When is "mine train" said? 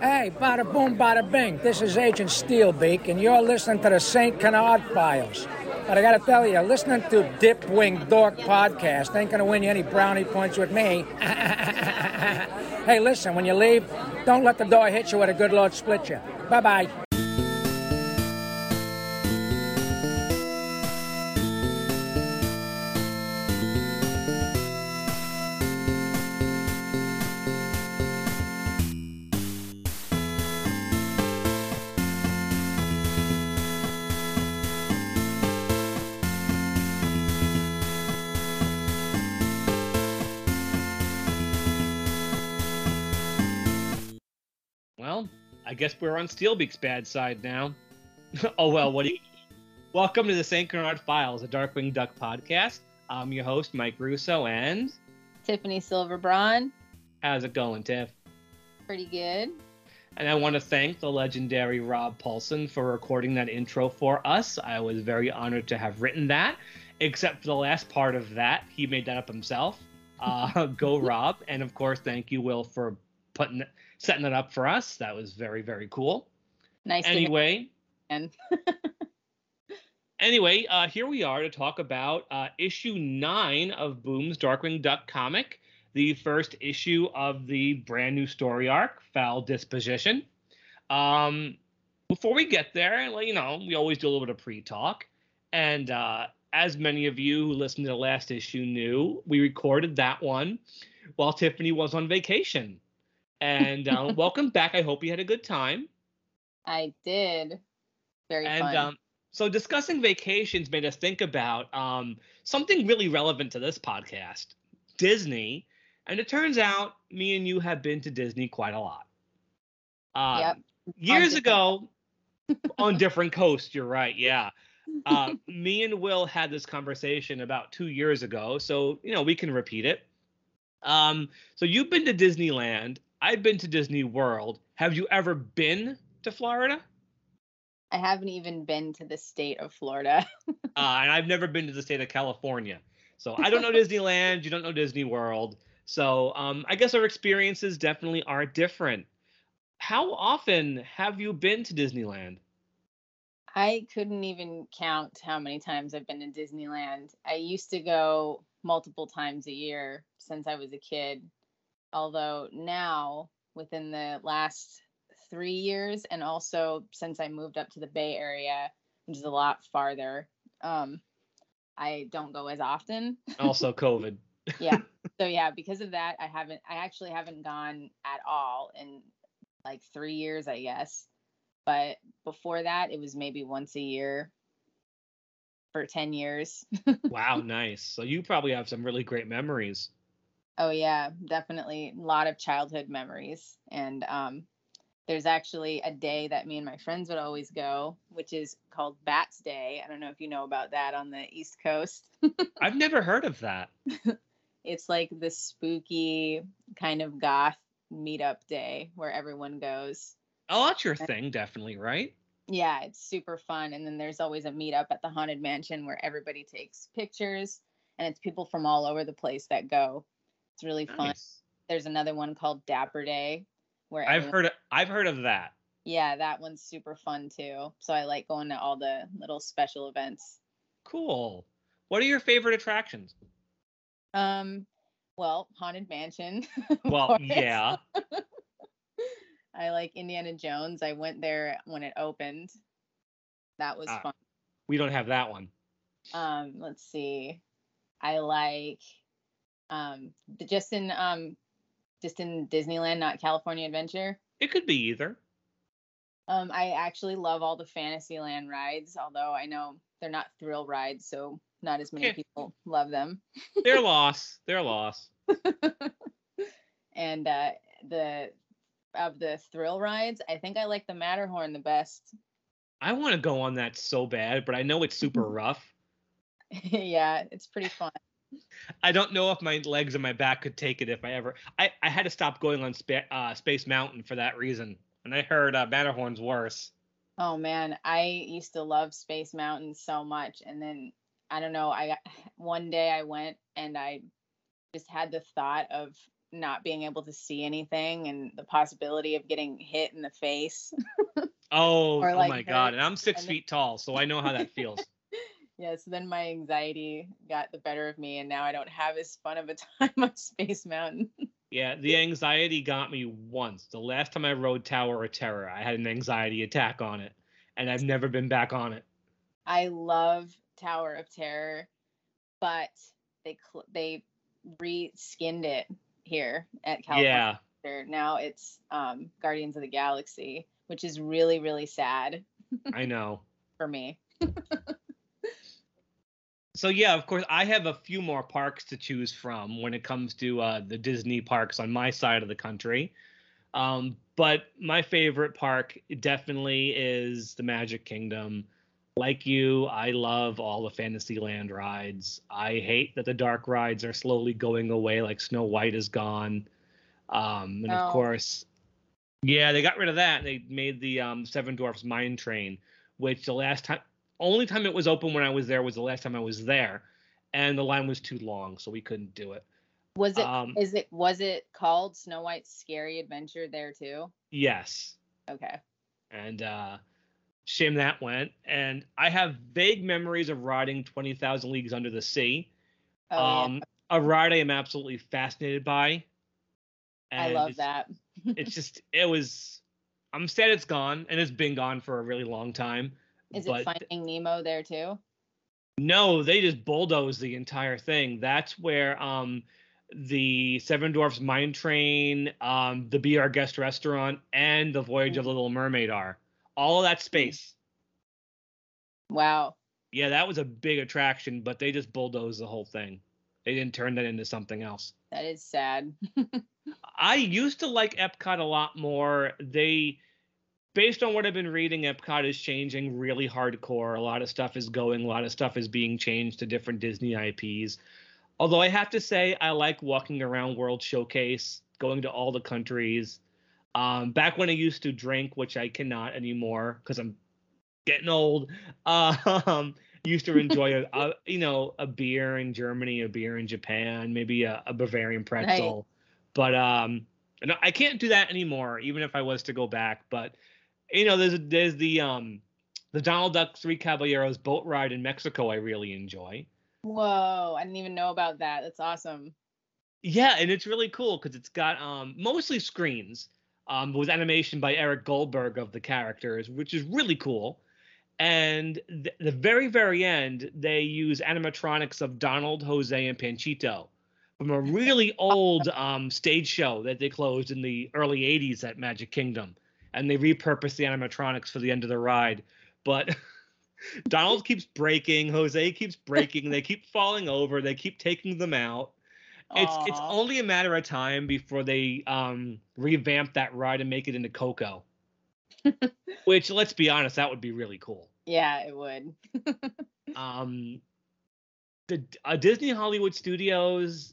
361.84-362.58, 401.20-402.32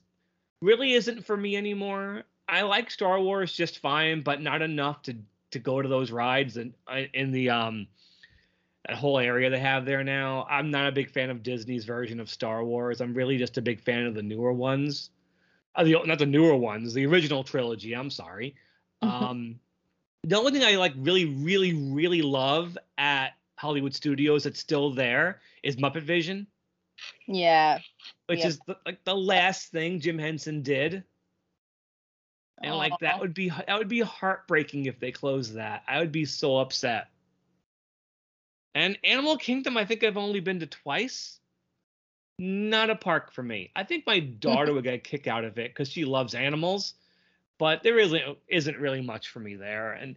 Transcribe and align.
really 0.62 0.94
isn't 0.94 1.26
for 1.26 1.36
me 1.36 1.58
anymore. 1.58 2.24
I 2.48 2.62
like 2.62 2.92
Star 2.92 3.20
Wars 3.20 3.52
just 3.52 3.80
fine, 3.80 4.22
but 4.22 4.40
not 4.40 4.62
enough 4.62 5.02
to 5.04 5.16
to 5.58 5.64
go 5.64 5.82
to 5.82 5.88
those 5.88 6.12
rides 6.12 6.58
and 6.58 6.74
uh, 6.88 7.02
in 7.14 7.32
the 7.32 7.50
um 7.50 7.88
that 8.88 8.96
whole 8.98 9.20
area 9.20 9.50
they 9.50 9.60
have 9.60 9.86
there 9.86 10.04
now. 10.04 10.46
I'm 10.50 10.72
not 10.72 10.88
a 10.88 10.92
big 10.92 11.12
fan 11.12 11.30
of 11.30 11.44
Disney's 11.44 11.84
version 11.84 12.20
of 12.20 12.30
Star 12.30 12.64
Wars. 12.64 13.02
I'm 13.02 13.14
really 13.14 13.38
just 13.38 13.58
a 13.58 13.62
big 13.62 13.82
fan 13.82 14.06
of 14.06 14.14
the 14.16 14.24
newer 14.24 14.54
ones. 14.54 15.10
Uh, 15.76 15.84
the, 15.84 15.98
not 16.06 16.20
the 16.20 16.26
newer 16.26 16.56
ones, 16.56 16.94
the 16.94 17.06
original 17.06 17.44
trilogy. 17.44 17.94
I'm 17.94 18.10
sorry. 18.10 18.56
Um, 19.02 19.60
the 20.24 20.38
only 20.38 20.52
thing 20.52 20.64
I 20.64 20.78
like 20.78 20.94
really, 20.98 21.26
really, 21.26 21.74
really 21.74 22.22
love 22.22 22.78
at 22.98 23.34
Hollywood 23.58 23.94
Studios 23.94 24.44
that's 24.44 24.60
still 24.60 24.92
there 24.92 25.42
is 25.64 25.76
Muppet 25.76 26.04
Vision, 26.04 26.48
Yeah. 27.28 27.80
which 28.28 28.40
Yeah. 28.40 28.48
is 28.48 28.60
the, 28.68 28.78
like 28.86 29.04
the 29.04 29.16
last 29.16 29.72
thing 29.72 30.00
Jim 30.00 30.18
Henson 30.18 30.62
did. 30.62 31.04
And 32.62 32.76
like 32.76 32.94
that 33.02 33.20
would 33.20 33.34
be 33.34 33.50
that 33.50 33.78
would 33.78 33.88
be 33.88 34.02
heartbreaking 34.02 34.86
if 34.86 35.00
they 35.00 35.12
closed 35.12 35.54
that. 35.56 35.84
I 35.88 36.00
would 36.00 36.12
be 36.12 36.26
so 36.26 36.58
upset. 36.58 37.10
And 38.74 38.98
Animal 39.04 39.38
Kingdom, 39.38 39.78
I 39.78 39.86
think 39.86 40.04
I've 40.04 40.18
only 40.18 40.40
been 40.40 40.60
to 40.60 40.68
twice. 40.68 41.40
Not 42.40 42.92
a 42.92 42.96
park 42.96 43.32
for 43.32 43.42
me. 43.42 43.72
I 43.76 43.84
think 43.84 44.06
my 44.06 44.20
daughter 44.20 44.74
would 44.74 44.84
get 44.84 44.94
a 44.94 45.00
kick 45.00 45.28
out 45.28 45.44
of 45.44 45.58
it 45.58 45.72
because 45.72 45.90
she 45.90 46.06
loves 46.06 46.36
animals, 46.36 46.94
but 47.58 47.82
there 47.82 47.98
isn't 47.98 48.38
isn't 48.48 48.78
really 48.78 49.02
much 49.02 49.30
for 49.30 49.40
me 49.40 49.56
there. 49.56 49.94
And 49.94 50.16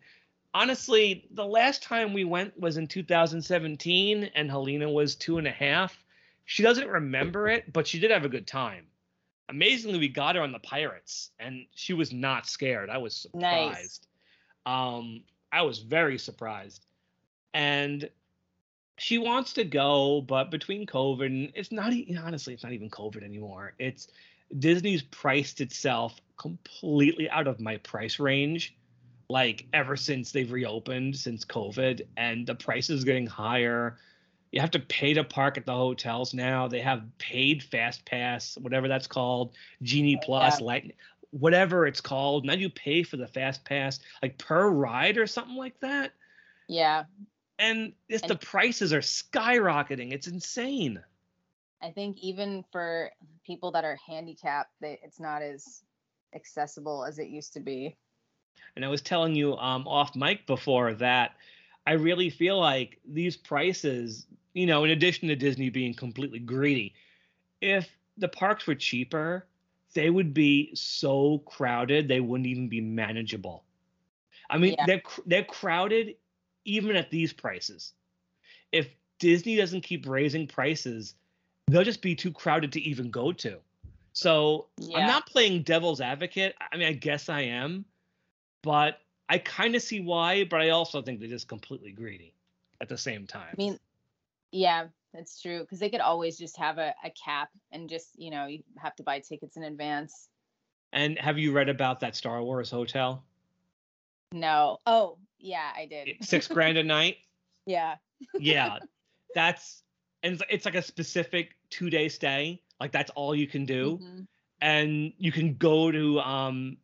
honestly, 0.53 1.27
the 1.31 1.47
last 1.47 1.83
time 1.83 2.13
we 2.13 2.25
went 2.25 2.59
was 2.59 2.77
in 2.77 2.87
2017, 2.87 4.31
and 4.35 4.51
Helena 4.51 4.91
was 4.91 5.15
two 5.15 5.39
and 5.39 5.47
a 5.47 5.53
half. 5.53 6.05
She 6.45 6.63
doesn't 6.63 6.89
remember 6.89 7.49
it, 7.49 7.73
but 7.73 7.87
she 7.87 7.99
did 7.99 8.11
have 8.11 8.25
a 8.25 8.29
good 8.29 8.47
time. 8.47 8.90
Amazingly, 9.51 9.99
we 9.99 10.09
got 10.09 10.37
her 10.37 10.43
on 10.43 10.53
the 10.53 10.61
Pirates, 10.61 11.33
and 11.41 11.67
she 11.75 11.93
was 11.93 12.13
not 12.13 12.47
scared. 12.47 12.89
I 12.89 12.99
was 12.99 13.27
Nice. 13.35 13.67
surprised. 13.67 14.07
Um, 14.65 15.25
I 15.53 15.63
was 15.63 15.81
very 15.81 16.19
surprised, 16.19 16.87
and 17.53 18.09
she 18.97 19.19
wants 19.19 19.55
to 19.55 19.65
go, 19.65 20.21
but 20.21 20.51
between 20.51 20.87
COVID, 20.87 21.27
and 21.27 21.53
it's 21.55 21.73
not 21.73 21.93
honestly, 22.23 22.55
it's 22.55 22.63
not 22.63 22.73
even 22.73 22.91
COVID 22.91 23.25
anymore. 23.25 23.75
It's 23.79 24.09
Disney's 24.59 25.03
priced 25.03 25.61
itself 25.61 26.21
completely 26.37 27.29
out 27.31 27.47
of 27.47 27.61
my 27.61 27.79
price 27.79 28.21
range, 28.21 28.77
like 29.29 29.67
ever 29.73 29.97
since 29.97 30.33
they've 30.33 30.51
reopened 30.51 31.17
since 31.17 31.45
COVID, 31.45 32.03
and 32.17 32.47
the 32.47 32.55
price 32.55 32.89
is 32.91 33.03
getting 33.03 33.27
higher. 33.27 33.99
You 34.53 34.61
have 34.61 34.71
to 34.73 34.81
pay 34.81 35.15
to 35.15 35.23
park 35.25 35.57
at 35.59 35.67
the 35.67 35.73
hotels 35.73 36.35
now. 36.35 36.67
They 36.67 36.81
have 36.81 37.03
paid 37.19 37.63
fast 37.63 38.05
pass, 38.05 38.59
whatever 38.59 38.89
that's 38.89 39.07
called, 39.07 39.53
Genie 39.83 40.19
Plus, 40.23 40.59
yeah. 40.61 40.67
Light. 40.67 40.97
whatever 41.31 41.87
it's 41.87 42.01
called. 42.01 42.45
Now 42.45 42.55
you 42.55 42.69
pay 42.69 43.05
for 43.05 43.17
the 43.17 43.29
fast 43.29 43.65
pass 43.65 44.01
like 44.23 44.37
per 44.39 44.69
ride 44.69 45.19
or 45.19 45.27
something 45.29 45.57
like 45.57 45.79
that. 45.81 46.13
Yeah. 46.69 47.05
And 47.59 47.93
it's 48.09 48.23
And- 48.23 48.31
the 48.31 48.37
prices 48.37 48.93
are 48.93 49.01
skyrocketing. 49.01 50.13
It's 50.13 50.27
insane. 50.27 51.01
I 51.83 51.91
think 51.93 52.19
even 52.19 52.65
for 52.73 53.11
people 53.47 53.71
that 53.73 53.85
are 53.85 53.97
handicapped, 54.07 54.73
they, 54.81 54.99
it's 55.03 55.19
not 55.21 55.41
as 55.43 55.83
accessible 56.35 57.05
as 57.05 57.19
it 57.19 57.29
used 57.29 57.55
to 57.55 57.61
be. 57.61 57.97
And 58.77 58.85
I 58.85 58.89
was 58.89 59.01
telling 59.01 59.35
you 59.35 59.57
um, 59.57 59.87
off 59.89 60.15
mic 60.15 60.47
before 60.47 60.93
that 60.95 61.37
I 61.87 61.93
really 61.93 62.29
feel 62.29 62.59
like 62.59 62.99
these 63.09 63.37
prices, 63.37 64.27
you 64.55 64.67
know, 64.67 64.85
in 64.85 64.91
addition 64.91 65.29
to 65.29 65.37
Disney 65.37 65.71
being 65.71 65.95
completely 65.95 66.39
greedy, 66.39 66.95
if 67.61 67.89
the 68.19 68.29
parks 68.29 68.67
were 68.67 68.75
cheaper, 68.75 69.47
they 69.95 70.11
would 70.11 70.35
be 70.35 70.75
so 70.75 71.39
crowded 71.47 72.09
they 72.09 72.21
wouldn't 72.21 72.47
even 72.47 72.69
be 72.69 72.81
manageable. 72.81 73.65
I 74.49 74.59
mean, 74.59 74.75
Yeah. 74.79 74.87
they're 74.87 75.03
they're 75.27 75.45
crowded 75.45 76.17
even 76.65 76.97
at 76.97 77.11
these 77.11 77.33
prices. 77.33 77.95
If 78.73 78.89
Disney 79.19 79.57
doesn't 79.57 79.83
keep 79.83 80.07
raising 80.07 80.47
prices, 80.47 81.15
they'll 81.67 81.85
just 81.85 82.03
be 82.03 82.15
too 82.15 82.33
crowded 82.33 82.73
to 82.73 82.81
even 82.81 83.11
go 83.11 83.33
to. 83.33 83.59
So 84.13 84.67
I'm 84.95 85.07
not 85.07 85.27
playing 85.27 85.63
devil's 85.63 86.01
advocate. 86.01 86.57
I 86.73 86.77
mean, 86.77 86.89
I 86.89 86.93
guess 86.93 87.29
I 87.29 87.43
am, 87.43 87.85
but 88.63 89.01
I 89.29 89.39
kind 89.39 89.77
of 89.77 89.83
see 89.83 90.01
why. 90.01 90.45
But 90.45 90.61
I 90.61 90.71
also 90.71 91.01
think 91.01 91.21
they're 91.21 91.29
just 91.29 91.49
completely 91.49 91.93
greedy 91.93 92.35
at 92.81 92.89
the 92.89 92.99
same 92.99 93.27
time. 93.27 93.55
I 93.59 93.63
mean, 93.63 93.79
yeah, 94.53 94.87
that's 95.15 95.41
true. 95.41 95.61
Because 95.61 95.79
they 95.79 95.91
could 95.91 96.01
always 96.01 96.39
just 96.39 96.57
have 96.59 96.79
a, 96.79 96.95
a 97.05 97.11
cap 97.11 97.51
and 97.73 97.89
just, 97.89 98.11
you 98.19 98.31
know, 98.31 98.47
you 98.47 98.63
have 98.79 98.95
to 98.97 99.03
buy 99.03 99.21
tickets 99.21 99.57
in 99.57 99.63
advance. 99.65 100.29
and 100.93 101.19
have 101.19 101.39
you 101.39 101.53
read 101.53 101.69
about 101.69 102.01
that 102.01 102.17
Star 102.17 102.43
Wars 102.43 102.71
hotel? 102.71 103.25
No. 104.33 104.79
Oh, 104.87 105.19
yeah, 105.39 105.71
I 105.77 105.87
did. 105.87 106.17
Six 106.23 106.47
grand 106.57 106.79
a 106.79 106.83
night. 106.85 107.17
yeah. 107.67 107.97
Yeah, 108.39 108.79
that's 109.35 109.83
and 110.23 110.35
it's, 110.35 110.43
it's 110.51 110.65
like 110.65 110.75
a 110.75 110.83
specific 110.83 111.57
two 111.71 111.91
day 111.91 112.09
stay. 112.09 112.61
Like 112.79 112.93
that's 112.93 113.11
all 113.13 113.35
you 113.35 113.47
can 113.47 113.65
do. 113.65 113.99
Mhm. 114.03 114.27
and 114.61 115.13
you 115.19 115.33
can 115.33 115.55
go 115.55 115.91
to 115.91 116.21
um 116.21 116.77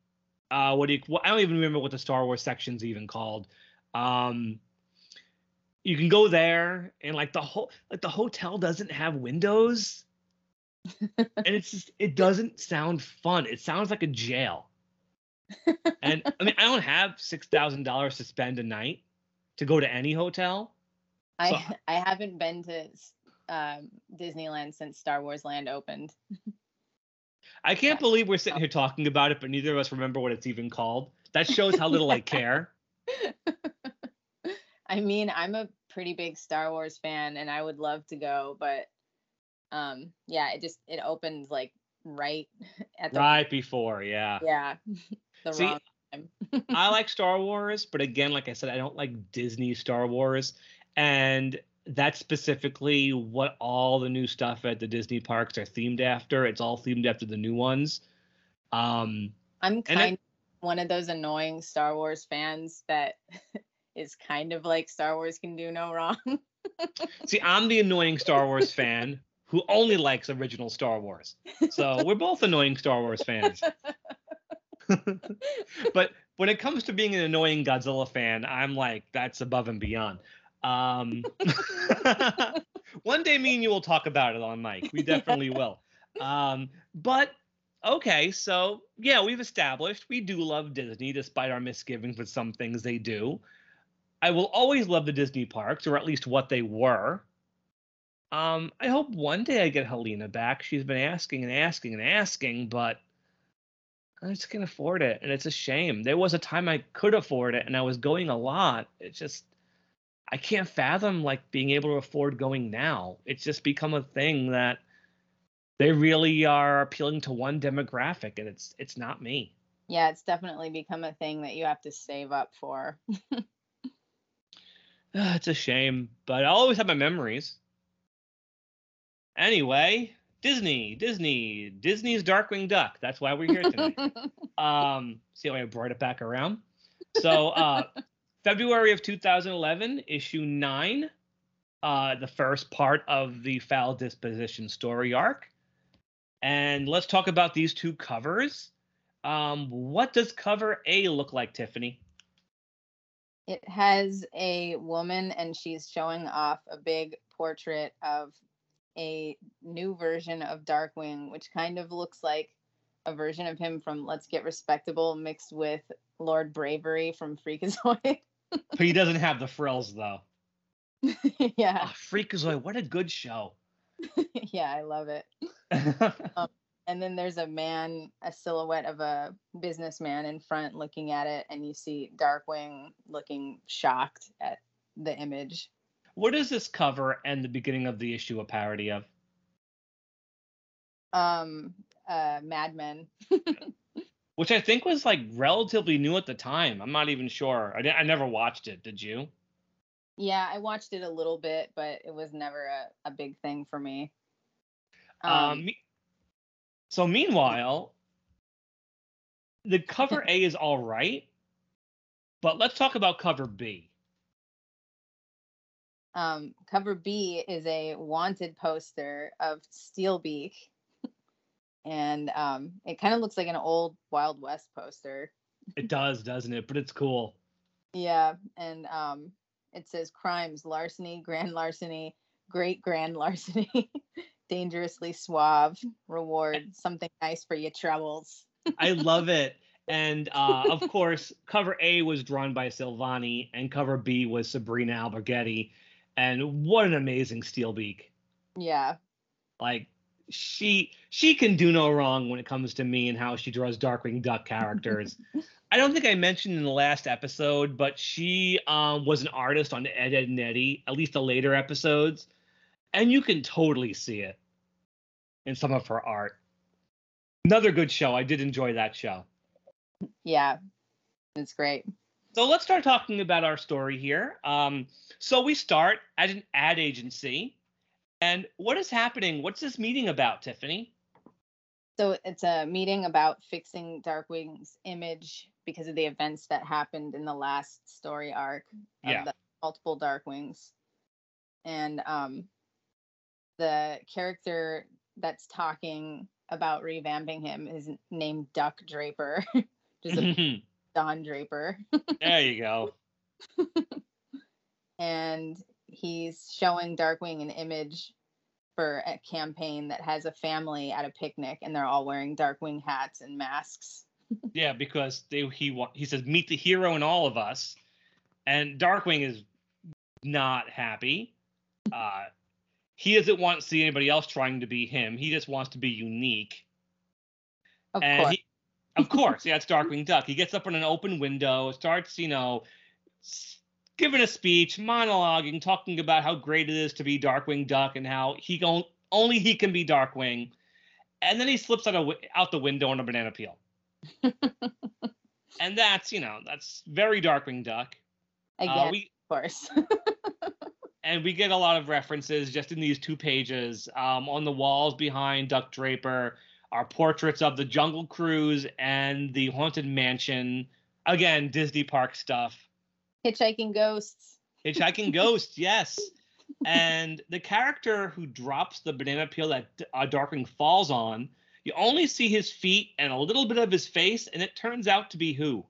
uh 0.51 0.75
what 0.75 0.87
do 0.87 0.95
you 0.95 1.03
well, 1.09 1.21
I 1.25 1.29
don't 1.29 1.41
even 1.41 1.57
remember 1.57 1.79
what 1.79 1.91
the 1.91 1.99
Star 1.99 2.25
Wars 2.25 2.41
section's 2.43 2.85
even 2.85 3.07
called. 3.07 3.49
Um 3.95 4.61
you 5.87 5.97
can 5.97 6.09
go 6.09 6.27
there 6.27 6.93
and 7.03 7.15
like 7.15 7.33
the 7.33 7.41
whole 7.41 7.71
like 7.93 8.01
the 8.01 8.09
hotel 8.09 8.59
doesn't 8.59 8.91
have 8.91 9.15
windows. 9.15 10.05
and 11.17 11.29
it's 11.47 11.71
just 11.71 11.93
it 12.01 12.17
doesn't 12.17 12.59
sound 12.59 13.01
fun. 13.03 13.47
It 13.47 13.61
sounds 13.61 13.91
like 13.91 14.03
a 14.03 14.09
jail. 14.09 14.69
and 16.03 16.23
I 16.41 16.45
mean 16.45 16.55
I 16.59 16.63
don't 16.65 16.83
have 16.83 17.15
six 17.19 17.47
thousand 17.47 17.85
dollars 17.85 18.17
to 18.17 18.25
spend 18.25 18.59
a 18.59 18.65
night 18.65 19.03
to 19.59 19.65
go 19.65 19.79
to 19.79 19.89
any 19.89 20.13
hotel. 20.13 20.75
I 21.39 21.51
So- 21.51 21.59
I 21.87 21.93
haven't 21.95 22.37
been 22.39 22.65
to 22.65 22.89
um, 23.49 23.89
Disneyland 24.21 24.75
since 24.75 24.99
Star 24.99 25.23
Wars 25.23 25.45
Land 25.45 25.69
opened. 25.69 26.11
I 27.65 27.77
can't 27.77 28.01
believe 28.01 28.27
we're 28.27 28.39
sitting 28.39 28.59
here 28.59 28.69
talking 28.69 29.07
about 29.07 29.31
it, 29.31 29.41
but 29.41 29.51
neither 29.51 29.71
of 29.73 29.79
us 29.79 29.93
remember 29.93 30.19
what 30.19 30.33
it's 30.33 30.49
even 30.49 30.69
called. 30.69 31.11
That 31.33 31.47
shows 31.47 31.79
how 31.79 31.87
little 31.89 32.11
I 32.11 32.21
care. 32.21 32.71
I 34.89 35.01
mean, 35.01 35.33
I'm 35.35 35.55
a 35.55 35.69
pretty 35.91 36.15
big 36.15 36.37
Star 36.37 36.71
Wars 36.71 36.99
fan 36.99 37.37
and 37.37 37.51
I 37.51 37.63
would 37.63 37.79
love 37.79 38.07
to 38.09 38.17
go, 38.17 38.57
but 38.59 38.87
um 39.73 40.13
yeah, 40.27 40.53
it 40.53 40.61
just 40.61 40.79
it 40.87 41.01
opened 41.05 41.49
like 41.51 41.73
right 42.05 42.49
at 42.99 43.13
the 43.13 43.19
Right 43.19 43.49
before, 43.49 44.03
yeah. 44.03 44.39
yeah. 44.43 44.77
the 45.45 45.53
See, 45.53 45.65
wrong 45.65 45.81
time. 46.13 46.29
I 46.71 46.89
like 46.89 47.09
Star 47.09 47.41
Wars, 47.41 47.87
but 47.87 48.01
again, 48.01 48.33
like 48.33 48.49
I 48.49 48.53
said, 48.53 48.69
I 48.69 48.77
don't 48.77 48.97
like 48.97 49.33
Disney 49.33 49.75
Star 49.75 50.07
Wars. 50.07 50.55
And 50.97 51.59
that's 51.87 52.19
specifically 52.19 53.13
what 53.13 53.57
all 53.61 54.01
the 54.01 54.09
new 54.09 54.27
stuff 54.27 54.65
at 54.65 54.81
the 54.81 54.87
Disney 54.87 55.21
parks 55.21 55.59
are 55.59 55.65
themed 55.65 56.01
after. 56.01 56.47
It's 56.47 56.61
all 56.61 56.79
themed 56.79 57.07
after 57.07 57.27
the 57.27 57.37
new 57.37 57.55
ones. 57.55 58.01
Um, 58.73 59.33
I'm 59.63 59.83
kind 59.83 60.15
of 60.15 60.19
one 60.61 60.79
of 60.79 60.89
those 60.89 61.09
annoying 61.09 61.63
Star 61.63 61.95
Wars 61.95 62.25
fans 62.25 62.83
that 62.89 63.15
is 63.97 64.15
kind 64.15 64.53
of 64.53 64.65
like 64.65 64.89
Star 64.89 65.17
Wars 65.17 65.39
can 65.39 65.57
do 65.57 65.73
no 65.73 65.93
wrong. 65.93 66.17
see, 67.27 67.41
I'm 67.43 67.69
the 67.69 67.81
annoying 67.81 68.19
Star 68.19 68.47
Wars 68.47 68.73
fan 68.73 69.21
who 69.47 69.63
only 69.69 69.97
likes 69.97 70.29
original 70.29 70.69
Star 70.69 71.01
Wars. 71.01 71.37
So 71.71 72.05
we're 72.05 72.17
both 72.17 72.43
annoying 72.43 72.77
Star 72.77 73.01
Wars 73.01 73.23
fans. 73.23 73.63
but 75.95 76.11
when 76.37 76.49
it 76.49 76.59
comes 76.59 76.83
to 76.85 76.93
being 76.93 77.15
an 77.15 77.23
annoying 77.23 77.65
Godzilla 77.65 78.09
fan, 78.09 78.45
I'm 78.45 78.75
like, 78.75 79.05
that's 79.13 79.41
above 79.41 79.69
and 79.69 79.81
beyond. 79.81 80.19
Um, 80.63 81.23
one 83.03 83.23
day, 83.23 83.39
me 83.39 83.55
and 83.55 83.63
you 83.63 83.71
will 83.71 83.81
talk 83.81 84.07
about 84.07 84.35
it 84.35 84.43
on 84.43 84.61
mic. 84.61 84.91
We 84.93 85.03
definitely 85.03 85.51
will. 85.51 85.81
Um, 86.21 86.69
but 86.95 87.31
okay, 87.85 88.31
so 88.33 88.81
yeah, 88.99 89.23
we've 89.23 89.41
established 89.41 90.07
we 90.09 90.21
do 90.21 90.41
love 90.41 90.75
Disney 90.75 91.13
despite 91.13 91.51
our 91.51 91.61
misgivings 91.61 92.19
with 92.19 92.29
some 92.29 92.53
things 92.53 92.83
they 92.83 92.99
do. 92.99 93.41
I 94.23 94.31
will 94.31 94.47
always 94.47 94.89
love 94.89 95.07
the 95.07 95.13
Disney 95.13 95.45
parks, 95.45 95.87
or 95.87 95.97
at 95.97 96.07
least 96.07 96.27
what 96.27 96.49
they 96.49 96.63
were. 96.63 97.23
Um, 98.33 98.73
I 98.81 98.89
hope 98.89 99.11
one 99.11 99.45
day 99.45 99.63
I 99.63 99.69
get 99.69 99.87
Helena 99.87 100.29
back. 100.29 100.63
She's 100.63 100.85
been 100.85 100.97
asking 100.97 101.45
and 101.45 101.53
asking 101.53 101.95
and 101.95 102.03
asking, 102.03 102.69
but 102.69 102.99
I 104.23 104.29
just 104.29 104.51
can't 104.51 104.65
afford 104.65 105.03
it, 105.03 105.21
and 105.23 105.31
it's 105.31 105.47
a 105.47 105.51
shame. 105.51 106.03
There 106.03 106.17
was 106.17 106.35
a 106.35 106.39
time 106.39 106.69
I 106.69 106.83
could 106.93 107.15
afford 107.15 107.55
it, 107.55 107.67
and 107.67 107.77
I 107.77 107.83
was 107.83 107.99
going 107.99 108.29
a 108.29 108.37
lot. 108.37 108.89
It's 108.99 109.19
just 109.19 109.45
I 110.33 110.39
can't 110.39 110.69
fathom 110.69 111.23
like 111.23 111.51
being 111.51 111.71
able 111.71 111.91
to 111.91 111.97
afford 111.97 112.39
going 112.39 112.71
now. 112.71 113.19
It's 113.27 113.45
just 113.45 113.63
become 113.63 113.95
a 113.95 114.03
thing 114.03 114.53
that 114.53 114.79
they 115.79 115.93
really 115.93 116.47
are 116.47 116.81
appealing 116.81 117.21
to 117.23 117.33
one 117.33 117.61
demographic, 117.61 118.39
and 118.39 118.49
it's 118.49 118.75
it's 118.79 118.97
not 118.97 119.23
me. 119.23 119.53
yeah, 119.89 120.09
it's 120.09 120.23
definitely 120.23 120.71
become 120.71 121.05
a 121.05 121.13
thing 121.13 121.43
that 121.43 121.55
you 121.55 121.67
have 121.67 121.81
to 121.83 121.93
save 121.93 122.33
up 122.33 122.53
for. 122.59 122.99
it's 125.35 125.49
a 125.49 125.55
shame, 125.55 126.11
but 126.27 126.45
I 126.45 126.49
always 126.49 126.77
have 126.77 126.87
my 126.87 126.95
memories. 126.95 127.55
Anyway, 129.39 130.15
Disney, 130.43 130.95
Disney, 130.95 131.71
Disney's 131.71 132.23
Darkwing 132.23 132.69
Duck. 132.69 132.99
That's 133.01 133.19
why 133.19 133.33
we're 133.33 133.51
here 133.51 133.63
tonight. 133.63 134.13
um, 134.59 135.19
see 135.33 135.49
how 135.49 135.55
I 135.55 135.65
brought 135.65 135.91
it 135.91 135.99
back 135.99 136.21
around. 136.21 136.59
So, 137.17 137.49
uh, 137.51 137.85
February 138.45 138.93
of 138.93 139.01
2011, 139.01 140.03
issue 140.07 140.43
nine, 140.43 141.09
uh, 141.83 142.17
the 142.17 142.27
first 142.27 142.71
part 142.71 143.03
of 143.09 143.43
the 143.43 143.59
FOWL 143.59 143.95
Disposition 143.95 144.69
story 144.69 145.15
arc. 145.15 145.47
And 146.43 146.89
let's 146.89 147.07
talk 147.07 147.27
about 147.27 147.55
these 147.55 147.73
two 147.73 147.95
covers. 147.95 148.71
Um, 149.25 149.69
what 149.71 150.13
does 150.13 150.31
cover 150.33 150.83
A 150.87 151.09
look 151.09 151.33
like, 151.33 151.55
Tiffany? 151.55 152.01
It 153.47 153.67
has 153.69 154.25
a 154.35 154.77
woman 154.77 155.31
and 155.33 155.57
she's 155.57 155.89
showing 155.89 156.27
off 156.27 156.61
a 156.71 156.77
big 156.77 157.17
portrait 157.37 157.95
of 158.03 158.33
a 158.99 159.37
new 159.63 159.95
version 159.95 160.43
of 160.43 160.65
Darkwing, 160.65 161.31
which 161.31 161.51
kind 161.53 161.79
of 161.79 161.93
looks 161.93 162.23
like 162.23 162.51
a 163.05 163.15
version 163.15 163.47
of 163.47 163.59
him 163.59 163.81
from 163.81 164.05
Let's 164.05 164.27
Get 164.27 164.45
Respectable 164.45 165.15
mixed 165.15 165.53
with 165.53 165.83
Lord 166.19 166.53
Bravery 166.53 167.13
from 167.13 167.37
Freakazoid. 167.37 168.19
But 168.51 168.81
he 168.81 168.93
doesn't 168.93 169.17
have 169.17 169.39
the 169.39 169.47
frills, 169.47 169.95
though. 169.95 170.21
yeah, 171.57 171.83
Oh, 171.85 171.93
Freakazoid, 172.11 172.63
what 172.63 172.77
a 172.77 172.83
good 172.83 173.11
show. 173.11 173.53
yeah, 174.53 174.73
I 174.73 174.83
love 174.83 175.09
it. 175.09 175.25
Um, 176.37 176.49
And 176.89 177.03
then 177.03 177.17
there's 177.17 177.37
a 177.39 177.47
man, 177.47 178.11
a 178.23 178.33
silhouette 178.33 178.87
of 178.87 179.01
a 179.01 179.35
businessman 179.59 180.25
in 180.25 180.39
front 180.39 180.75
looking 180.75 181.11
at 181.11 181.27
it, 181.27 181.45
and 181.51 181.67
you 181.67 181.75
see 181.75 182.13
Darkwing 182.17 182.91
looking 183.09 183.61
shocked 183.67 184.31
at 184.41 184.59
the 184.97 185.17
image. 185.17 185.71
what 186.15 186.35
is 186.35 186.49
this 186.49 186.69
cover 186.69 187.21
and 187.25 187.43
the 187.43 187.49
beginning 187.49 187.87
of 187.87 187.99
the 187.99 188.15
issue 188.15 188.41
a 188.41 188.45
parody 188.45 188.91
of? 188.91 189.05
Um, 191.13 191.75
uh, 192.09 192.41
Mad 192.43 192.75
Men. 192.75 193.07
Which 194.37 194.51
I 194.51 194.61
think 194.61 194.85
was 194.85 195.05
like 195.07 195.21
relatively 195.33 195.97
new 195.99 196.17
at 196.19 196.27
the 196.27 196.35
time. 196.35 196.83
I'm 196.83 196.93
not 196.93 197.09
even 197.09 197.27
sure. 197.29 197.75
I, 197.77 197.89
I 197.89 198.03
never 198.03 198.27
watched 198.27 198.69
it. 198.69 198.83
Did 198.83 199.01
you? 199.01 199.29
Yeah, 200.19 200.47
I 200.53 200.59
watched 200.59 200.93
it 200.93 201.03
a 201.03 201.09
little 201.11 201.39
bit, 201.39 201.73
but 201.75 202.01
it 202.05 202.15
was 202.15 202.33
never 202.33 202.67
a, 202.67 203.09
a 203.09 203.11
big 203.11 203.37
thing 203.39 203.67
for 203.71 203.79
me. 203.79 204.13
Um, 205.25 205.33
Um, 205.33 205.65
me- 205.65 205.79
so 206.89 207.07
meanwhile, 207.07 207.95
the 209.65 209.79
cover 209.79 210.25
A 210.27 210.43
is 210.43 210.55
all 210.55 210.79
right, 210.79 211.25
but 212.43 212.59
let's 212.59 212.77
talk 212.77 212.95
about 212.95 213.19
cover 213.19 213.47
B. 213.47 213.91
um, 216.17 216.55
cover 216.69 216.95
B 216.95 217.45
is 217.47 217.67
a 217.67 217.95
wanted 217.95 218.57
poster 218.57 219.31
of 219.39 219.61
Steelbeak, 219.71 220.55
and 221.85 222.31
um, 222.35 222.73
it 222.87 222.99
kind 222.99 223.15
of 223.15 223.21
looks 223.21 223.37
like 223.37 223.49
an 223.49 223.57
old 223.57 223.97
Wild 224.11 224.41
West 224.41 224.69
poster. 224.75 225.31
It 225.77 225.89
does, 225.89 226.23
doesn't 226.23 226.53
it? 226.53 226.67
But 226.67 226.79
it's 226.79 226.91
cool. 226.91 227.37
Yeah, 227.93 228.35
and 228.57 228.87
um, 228.87 229.31
it 229.75 229.87
says 229.87 230.11
crimes, 230.11 230.65
larceny, 230.65 231.23
grand 231.23 231.53
larceny, 231.53 232.17
great 232.51 232.81
grand 232.81 233.15
larceny, 233.15 233.69
dangerously 234.49 235.13
suave, 235.13 235.79
reward, 236.09 236.69
something 236.73 237.11
nice 237.23 237.45
for 237.45 237.55
your 237.55 237.71
troubles. 237.71 238.45
I 238.79 238.93
love 238.93 239.29
it. 239.29 239.57
And 239.89 240.29
uh, 240.33 240.65
of 240.69 240.81
course, 240.89 241.33
cover 241.47 241.77
A 241.81 242.03
was 242.03 242.25
drawn 242.25 242.53
by 242.53 242.71
Silvani, 242.71 243.51
and 243.55 243.71
cover 243.71 243.97
B 243.97 244.27
was 244.27 244.51
Sabrina 244.51 244.93
Alberghetti. 244.93 245.71
And 246.17 246.65
what 246.65 246.87
an 246.87 246.95
amazing 246.95 247.43
Steelbeak! 247.43 248.11
Yeah, 248.57 248.97
Like 249.61 249.87
she 250.29 250.91
she 251.11 251.35
can 251.35 251.57
do 251.57 251.73
no 251.73 251.91
wrong 251.91 252.29
when 252.29 252.41
it 252.41 252.47
comes 252.47 252.75
to 252.75 252.85
me 252.85 253.09
and 253.09 253.19
how 253.19 253.37
she 253.37 253.51
draws 253.51 253.79
Darkwing 253.79 254.23
Duck 254.23 254.45
characters. 254.45 255.17
I 255.73 255.77
don't 255.77 255.93
think 255.93 256.07
I 256.07 256.15
mentioned 256.15 256.57
in 256.57 256.65
the 256.65 256.71
last 256.71 257.07
episode, 257.07 257.77
but 257.77 257.99
she 257.99 258.61
um, 258.67 259.05
was 259.05 259.23
an 259.23 259.29
artist 259.29 259.75
on 259.75 259.87
Ed, 259.87 260.15
Edd 260.15 260.29
n 260.29 260.39
Eddy, 260.39 260.85
at 260.87 260.95
least 260.95 261.13
the 261.13 261.23
later 261.23 261.55
episodes, 261.55 262.29
and 262.97 263.13
you 263.13 263.21
can 263.21 263.43
totally 263.43 263.93
see 263.93 264.21
it 264.21 264.37
in 265.45 265.55
some 265.55 265.73
of 265.73 265.87
her 265.87 266.05
art. 266.05 266.39
Another 267.45 267.71
good 267.71 267.93
show. 267.93 268.15
I 268.17 268.25
did 268.25 268.41
enjoy 268.41 268.73
that 268.73 268.97
show. 268.97 269.25
yeah, 270.25 270.57
it's 271.37 271.53
great. 271.53 271.85
So 272.35 272.49
let's 272.49 272.65
start 272.65 272.83
talking 272.83 273.21
about 273.21 273.45
our 273.45 273.57
story 273.57 273.97
here. 273.99 274.37
Um, 274.45 274.87
so 275.19 275.43
we 275.43 275.55
start 275.55 275.99
at 276.19 276.31
an 276.31 276.43
ad 276.55 276.79
agency, 276.79 277.57
and 278.21 278.47
what 278.57 278.77
is 278.77 278.91
happening? 278.91 279.43
What's 279.43 279.61
this 279.61 279.79
meeting 279.79 280.09
about, 280.09 280.43
Tiffany? 280.43 280.93
So 281.99 282.17
it's 282.25 282.45
a 282.45 282.67
meeting 282.67 283.05
about 283.05 283.43
fixing 283.45 284.03
Darkwing's 284.03 284.77
image 284.85 285.49
because 285.65 285.87
of 285.89 285.95
the 285.95 286.05
events 286.05 286.47
that 286.49 286.65
happened 286.65 287.15
in 287.15 287.25
the 287.25 287.33
last 287.35 287.81
story 287.99 288.33
arc 288.33 288.65
of 289.05 289.11
Yeah. 289.11 289.25
the 289.25 289.35
multiple 289.63 289.99
Darkwings. 289.99 290.73
And 291.65 292.03
um 292.07 292.45
the 293.59 293.99
character 294.13 294.87
that's 295.17 295.47
talking 295.47 296.29
about 296.51 296.83
revamping 296.83 297.45
him 297.45 297.67
is 297.67 297.89
named 298.11 298.47
Duck 298.53 298.81
Draper, 298.87 299.45
just 300.03 300.19
a 300.19 300.63
Don 300.95 301.23
Draper. 301.23 301.79
there 302.21 302.41
you 302.41 302.61
go. 302.63 302.95
and 304.99 305.57
he's 305.89 306.51
showing 306.57 306.97
Darkwing 306.97 307.43
an 307.43 307.51
image 307.51 308.13
for 308.75 309.03
a 309.07 309.19
campaign 309.29 309.89
that 309.89 310.01
has 310.03 310.25
a 310.27 310.33
family 310.33 310.93
at 310.93 311.05
a 311.05 311.11
picnic 311.11 311.59
and 311.63 311.75
they're 311.75 311.85
all 311.85 312.05
wearing 312.05 312.37
Darkwing 312.37 312.83
hats 312.85 313.21
and 313.21 313.39
masks. 313.39 314.05
Yeah, 314.53 314.73
because 314.73 315.25
they, 315.31 315.47
he 315.49 315.71
wa- 315.71 315.91
he 315.95 316.05
says 316.05 316.25
meet 316.25 316.49
the 316.49 316.57
hero 316.57 316.97
in 316.97 317.03
all 317.03 317.27
of 317.27 317.37
us, 317.37 317.77
and 318.47 318.79
Darkwing 318.79 319.21
is 319.29 319.43
not 320.25 320.69
happy. 320.69 321.33
Uh, 321.93 322.25
he 322.97 323.15
doesn't 323.15 323.39
want 323.39 323.61
to 323.61 323.67
see 323.67 323.83
anybody 323.83 324.09
else 324.09 324.27
trying 324.27 324.61
to 324.61 324.67
be 324.67 324.87
him. 324.87 325.17
He 325.17 325.31
just 325.31 325.49
wants 325.49 325.71
to 325.71 325.79
be 325.79 325.91
unique. 325.91 326.65
Of 327.95 328.03
and 328.03 328.23
course. 328.23 328.35
he, 328.35 328.45
of 328.97 329.09
course, 329.11 329.47
yeah, 329.47 329.57
it's 329.57 329.67
Darkwing 329.67 330.05
Duck. 330.05 330.25
He 330.27 330.35
gets 330.35 330.55
up 330.55 330.67
on 330.67 330.75
an 330.75 330.83
open 330.83 331.19
window, 331.19 331.71
starts, 331.73 332.19
you 332.19 332.29
know, 332.29 332.65
giving 333.99 334.23
a 334.23 334.27
speech, 334.27 334.79
monologuing, 334.79 335.61
talking 335.61 336.01
about 336.01 336.23
how 336.23 336.35
great 336.35 336.71
it 336.71 336.77
is 336.77 336.95
to 336.95 337.05
be 337.05 337.19
Darkwing 337.19 337.67
Duck 337.67 337.97
and 337.97 338.07
how 338.07 338.35
he 338.39 338.57
gon- 338.57 338.85
only 339.13 339.39
he 339.39 339.55
can 339.55 339.73
be 339.73 339.85
Darkwing. 339.85 340.51
And 341.21 341.39
then 341.39 341.49
he 341.49 341.59
slips 341.59 341.87
out, 341.87 341.95
a, 341.95 342.15
out 342.35 342.51
the 342.51 342.59
window 342.59 342.89
on 342.89 343.01
a 343.01 343.05
banana 343.05 343.31
peel. 343.31 343.57
and 344.23 345.77
that's, 345.77 346.13
you 346.13 346.21
know, 346.21 346.39
that's 346.47 346.83
very 346.87 347.21
Darkwing 347.21 347.63
Duck. 347.63 347.95
Again, 348.59 348.79
Uh, 348.79 348.89
we 348.91 349.11
of 349.29 349.37
course. 349.37 349.69
and 351.07 351.23
we 351.23 351.33
get 351.33 351.53
a 351.53 351.57
lot 351.57 351.77
of 351.77 351.89
references 351.89 352.51
just 352.51 352.73
in 352.73 352.81
these 352.81 352.99
two 352.99 353.17
pages. 353.17 353.89
Um, 353.97 354.29
on 354.29 354.45
the 354.45 354.53
walls 354.53 354.95
behind 354.95 355.49
Duck 355.49 355.71
Draper 355.71 356.37
are 356.73 356.85
portraits 356.85 357.43
of 357.43 357.57
the 357.57 357.65
Jungle 357.65 358.07
Cruise 358.07 358.67
and 358.79 359.33
the 359.33 359.49
Haunted 359.51 359.87
Mansion. 359.87 360.67
Again, 361.07 361.51
Disney 361.51 361.85
Park 361.85 362.17
stuff. 362.17 362.59
Hitchhiking 363.25 363.73
ghosts. 363.73 364.39
Hitchhiking 364.65 365.13
Ghosts, 365.15 365.57
yes. 365.57 365.99
And 366.65 367.23
the 367.29 367.41
character 367.41 368.09
who 368.09 368.27
drops 368.27 368.81
the 368.81 368.93
banana 368.93 369.29
peel 369.29 369.49
that 369.49 369.67
uh, 369.95 370.07
Darkwing 370.07 370.47
falls 370.47 370.91
on, 370.91 371.29
you 371.65 371.73
only 371.77 372.09
see 372.09 372.29
his 372.29 372.51
feet 372.51 372.91
and 372.99 373.13
a 373.13 373.17
little 373.17 373.47
bit 373.47 373.59
of 373.59 373.71
his 373.71 373.87
face, 373.87 374.27
and 374.27 374.43
it 374.43 374.57
turns 374.57 374.89
out 374.89 375.11
to 375.11 375.17
be 375.17 375.33
who? 375.33 375.65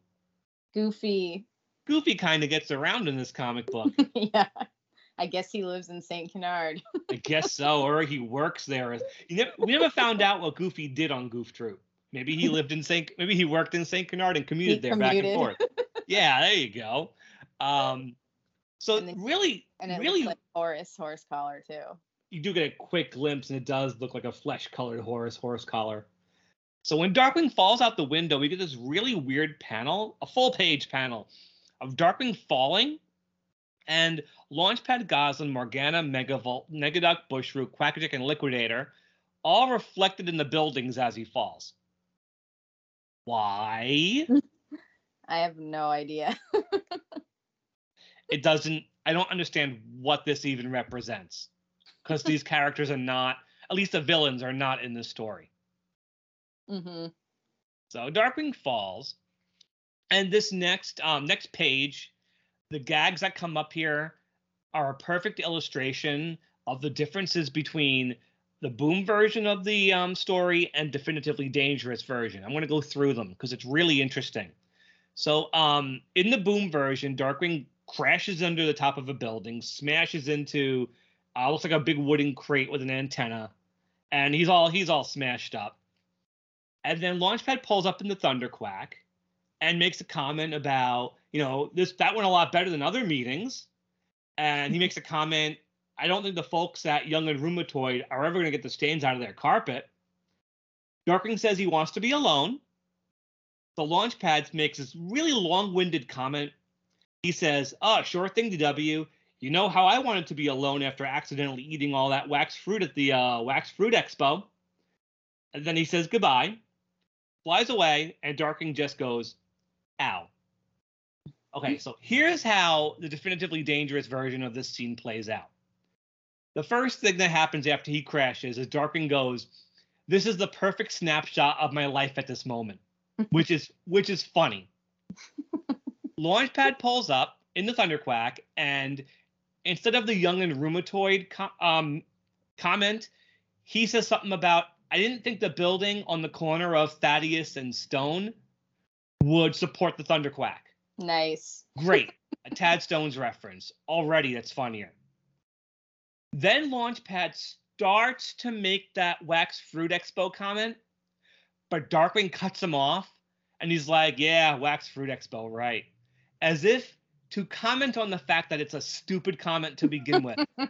Goofy. 0.73 1.47
Goofy 1.87 2.15
kind 2.15 2.43
of 2.43 2.51
gets 2.51 2.71
around 2.71 3.09
in 3.09 3.17
this 3.17 3.33
comic 3.33 3.67
book. 3.67 3.93
yeah. 4.15 4.49
I 5.19 5.27
guess 5.27 5.51
he 5.51 5.65
lives 5.65 5.89
in 5.89 6.01
St. 6.03 6.31
Canard. 6.31 6.83
I 7.11 7.17
guess 7.17 7.53
so, 7.53 7.83
or 7.83 8.03
he 8.03 8.19
works 8.19 8.67
there. 8.67 8.99
Never, 9.31 9.51
we 9.59 9.73
never 9.73 9.89
found 9.91 10.21
out 10.21 10.41
what 10.41 10.57
Goofy 10.57 10.89
did 10.89 11.11
on 11.11 11.29
Goof 11.29 11.53
Troop. 11.53 11.81
Maybe 12.13 12.37
he 12.37 12.49
lived 12.49 12.73
in 12.73 12.83
Saint. 12.83 13.11
Maybe 13.19 13.35
he 13.35 13.45
worked 13.45 13.75
in 13.75 13.85
Saint 13.85 14.09
Canard 14.09 14.37
and 14.37 14.47
commuted 14.47 14.77
He 14.77 14.81
there 14.89 14.97
back 14.97 15.13
and 15.15 15.23
commuted. 15.23 15.37
forth. 15.37 15.57
Yeah, 16.07 16.41
there 16.41 16.55
you 16.55 16.71
go. 16.73 17.11
Um, 17.61 18.15
so 18.79 18.99
And 18.99 19.09
then- 19.09 19.23
really, 19.23 19.67
And 19.81 19.91
it 19.91 19.99
really, 20.01 20.21
looks 20.21 20.29
like 20.29 20.39
Horace 20.55 20.95
Horsecollar 20.99 21.65
too. 21.67 21.83
you 22.31 22.41
do 22.41 22.53
get 22.53 22.73
a 22.73 22.77
quick 22.77 23.13
glimpse, 23.13 23.51
and 23.51 23.57
it 23.57 23.65
does 23.67 23.99
look 24.01 24.15
like 24.15 24.25
a 24.25 24.33
flesh-colored 24.33 25.01
horse 25.01 25.37
horse 25.37 25.65
collar. 25.65 26.07
So 26.83 26.97
when 26.97 27.13
Darkwing 27.13 27.53
falls 27.53 27.81
out 27.81 27.97
the 27.97 28.05
window, 28.05 28.39
we 28.39 28.49
get 28.49 28.59
this 28.61 28.77
really 28.77 29.15
weird 29.17 29.59
panel, 29.61 30.17
a 30.23 30.27
full-page 30.27 30.89
panel 30.91 31.29
of 31.81 31.97
Darkwing 31.97 32.37
falling, 32.49 32.99
and 33.87 34.22
Launchpad 34.53 35.07
Gosalyn, 35.07 35.51
Morgana, 35.51 36.03
Megavolt, 36.03 36.70
Negaduck, 36.70 37.18
Bushroot, 37.31 37.72
Quackerjack, 37.72 38.12
and 38.12 38.25
Liquidator, 38.25 38.92
all 39.42 39.70
reflected 39.70 40.29
in 40.29 40.37
the 40.37 40.44
buildings 40.44 40.99
as 40.99 41.14
he 41.14 41.25
falls. 41.25 41.72
Why? 43.25 44.27
I 45.29 45.38
have 45.38 45.57
no 45.57 45.88
idea. 45.88 46.37
it 48.29 48.42
doesn't. 48.42 48.85
I 49.05 49.12
don't 49.12 49.31
understand 49.31 49.81
what 50.01 50.25
this 50.25 50.44
even 50.44 50.70
represents, 50.70 51.49
because 52.03 52.22
these 52.22 52.42
characters 52.44 52.90
are 52.90 52.96
not, 52.96 53.37
at 53.70 53.77
least 53.77 53.92
the 53.92 54.01
villains 54.01 54.42
are 54.42 54.53
not 54.53 54.83
in 54.83 54.94
this 54.94 55.09
story. 55.09 55.51
hmm 56.68 57.07
So 57.88 58.11
Darkwing 58.11 58.55
falls, 58.55 59.16
and 60.11 60.31
this 60.31 60.53
next 60.53 61.01
um, 61.01 61.25
next 61.25 61.53
page, 61.53 62.12
the 62.71 62.79
gags 62.79 63.21
that 63.21 63.35
come 63.35 63.57
up 63.57 63.73
here 63.73 64.15
are 64.75 64.91
a 64.91 64.95
perfect 64.95 65.41
illustration 65.41 66.37
of 66.67 66.81
the 66.81 66.91
differences 66.91 67.49
between 67.49 68.15
the 68.63 68.71
boom 68.71 69.05
version 69.05 69.47
of 69.47 69.65
the 69.65 69.93
um, 69.93 70.15
story 70.15 70.71
and 70.75 70.91
definitively 70.91 71.49
dangerous 71.49 72.03
version. 72.03 72.43
I'm 72.43 72.51
going 72.51 72.63
to 72.63 72.69
go 72.69 72.81
through 72.81 73.13
them 73.15 73.29
because 73.29 73.53
it's 73.53 73.65
really 73.65 74.01
interesting. 74.01 74.51
So 75.15 75.49
um, 75.55 76.01
in 76.15 76.31
the 76.31 76.39
boom 76.39 76.71
version, 76.71 77.17
Darkwing 77.17 77.67
crashes 77.87 78.43
under 78.43 78.67
the 78.67 78.75
top 78.75 78.99
of 78.99 79.09
a 79.09 79.15
building, 79.15 79.63
smashes 79.63 80.29
into 80.29 80.89
uh, 81.37 81.51
looks 81.51 81.65
like 81.65 81.73
a 81.73 81.81
big 81.81 81.99
wooden 81.99 82.35
crate 82.35 82.71
with 82.71 82.81
an 82.83 82.91
antenna, 82.91 83.51
and 84.11 84.35
he's 84.35 84.49
all 84.49 84.69
he's 84.71 84.89
all 84.89 85.05
smashed 85.05 85.55
up. 85.55 85.79
And 86.85 87.01
then 87.03 87.19
Launchpad 87.19 87.63
pulls 87.63 87.85
up 87.85 88.01
in 88.01 88.09
the 88.09 88.17
Thunderquack 88.17 88.93
and 89.61 89.79
makes 89.79 90.01
a 90.01 90.05
comment 90.05 90.55
about, 90.55 91.15
you 91.37 91.42
know, 91.42 91.70
this 91.75 91.92
that 91.99 92.14
went 92.14 92.25
a 92.25 92.31
lot 92.31 92.51
better 92.51 92.70
than 92.70 92.81
other 92.81 93.05
meetings. 93.05 93.66
And 94.38 94.72
he 94.72 94.79
makes 94.79 94.96
a 94.96 95.03
comment, 95.03 95.59
I 95.99 96.07
don't 96.07 96.22
think 96.22 96.35
the 96.35 96.42
folks 96.42 96.87
at 96.87 97.09
Young 97.09 97.29
and 97.29 97.38
Rheumatoid 97.38 98.05
are 98.11 98.25
ever 98.25 98.33
going 98.33 98.46
to 98.46 98.51
get 98.51 98.62
the 98.62 98.70
stains 98.70 99.05
out 99.05 99.16
of 99.16 99.20
their 99.20 99.35
carpet. 99.35 99.87
Darkwing 101.07 101.38
says 101.38 101.59
he 101.59 101.66
wants 101.66 101.92
to 101.92 102.01
be 102.01 102.12
alone. 102.12 102.59
The 103.77 103.83
Launchpad 103.83 104.55
makes 104.55 104.79
this 104.79 104.96
really 104.96 105.35
long-winded 105.35 106.09
comment. 106.09 106.53
He 107.22 107.33
says, 107.33 107.75
"Oh, 107.83 108.01
sure 108.03 108.31
thing, 108.31 108.51
DW. 108.51 109.07
You 109.40 109.51
know 109.51 109.68
how 109.68 109.85
I 109.85 109.99
wanted 109.99 110.29
to 110.29 110.35
be 110.35 110.46
alone 110.46 110.83
after 110.83 111.05
accidentally 111.05 111.64
eating 111.64 111.92
all 111.92 112.09
that 112.09 112.31
wax 112.31 112.57
fruit 112.57 112.83
at 112.83 112.94
the 112.94 113.12
uh, 113.12 113.42
Wax 113.42 113.70
Fruit 113.72 113.92
Expo." 113.92 114.44
And 115.53 115.66
then 115.66 115.77
he 115.77 115.85
says 115.85 116.07
goodbye 116.07 116.57
flies 117.44 117.68
away, 117.68 118.16
and 118.22 118.37
Darkwing 118.37 118.75
just 118.75 118.99
goes, 118.99 119.37
ow. 120.01 120.27
Okay, 121.57 121.79
so 121.79 121.97
here's 122.01 122.42
how 122.42 122.97
the 122.99 123.09
definitively 123.09 123.62
dangerous 123.62 124.07
version 124.07 124.42
of 124.42 124.53
this 124.53 124.69
scene 124.69 124.95
plays 124.95 125.31
out. 125.31 125.49
The 126.55 126.62
first 126.62 127.01
thing 127.01 127.16
that 127.16 127.31
happens 127.31 127.66
after 127.66 127.90
he 127.90 128.03
crashes 128.03 128.59
is 128.59 128.66
Darkwing 128.66 129.09
goes, 129.09 129.47
This 130.07 130.27
is 130.27 130.37
the 130.37 130.49
perfect 130.49 130.92
snapshot 130.92 131.57
of 131.59 131.73
my 131.73 131.87
life 131.87 132.19
at 132.19 132.27
this 132.27 132.45
moment, 132.45 132.79
which 133.31 133.51
is 133.51 133.73
which 133.87 134.11
is 134.11 134.23
funny. 134.23 134.69
Launchpad 136.21 136.79
pulls 136.79 137.09
up 137.09 137.38
in 137.55 137.64
the 137.64 137.73
Thunderquack, 137.73 138.38
and 138.59 139.03
instead 139.64 139.95
of 139.95 140.07
the 140.07 140.14
young 140.14 140.42
and 140.42 140.57
rheumatoid 140.57 141.31
co- 141.31 141.49
um, 141.61 142.03
comment, 142.59 143.09
he 143.64 143.87
says 143.87 144.07
something 144.07 144.33
about 144.33 144.64
I 144.90 144.99
didn't 144.99 145.25
think 145.25 145.40
the 145.40 145.51
building 145.51 146.05
on 146.07 146.21
the 146.21 146.29
corner 146.29 146.77
of 146.77 146.92
Thaddeus 146.99 147.57
and 147.57 147.75
Stone 147.75 148.35
would 149.23 149.57
support 149.57 149.97
the 149.97 150.05
Thunderquack. 150.05 150.66
Nice. 150.99 151.65
Great. 151.79 152.13
a 152.45 152.51
Tad 152.51 152.83
Stones 152.83 153.19
reference. 153.19 153.73
Already 153.89 154.35
that's 154.35 154.53
funnier. 154.53 154.93
Then 156.33 156.71
Launchpad 156.71 157.35
starts 157.77 158.35
to 158.35 158.51
make 158.51 158.93
that 158.95 159.25
Wax 159.25 159.61
Fruit 159.61 159.91
Expo 159.91 160.33
comment, 160.33 160.77
but 161.71 161.91
Darkwing 161.91 162.33
cuts 162.33 162.63
him 162.63 162.75
off 162.75 163.11
and 163.61 163.71
he's 163.71 163.89
like, 163.89 164.19
Yeah, 164.19 164.57
Wax 164.57 164.89
Fruit 164.89 165.11
Expo, 165.11 165.51
right. 165.51 165.85
As 166.43 166.65
if 166.65 166.97
to 167.31 167.45
comment 167.45 167.97
on 167.97 168.11
the 168.11 168.19
fact 168.19 168.51
that 168.51 168.61
it's 168.61 168.75
a 168.75 168.81
stupid 168.81 169.39
comment 169.39 169.79
to 169.79 169.89
begin 169.89 170.23
with. 170.23 170.39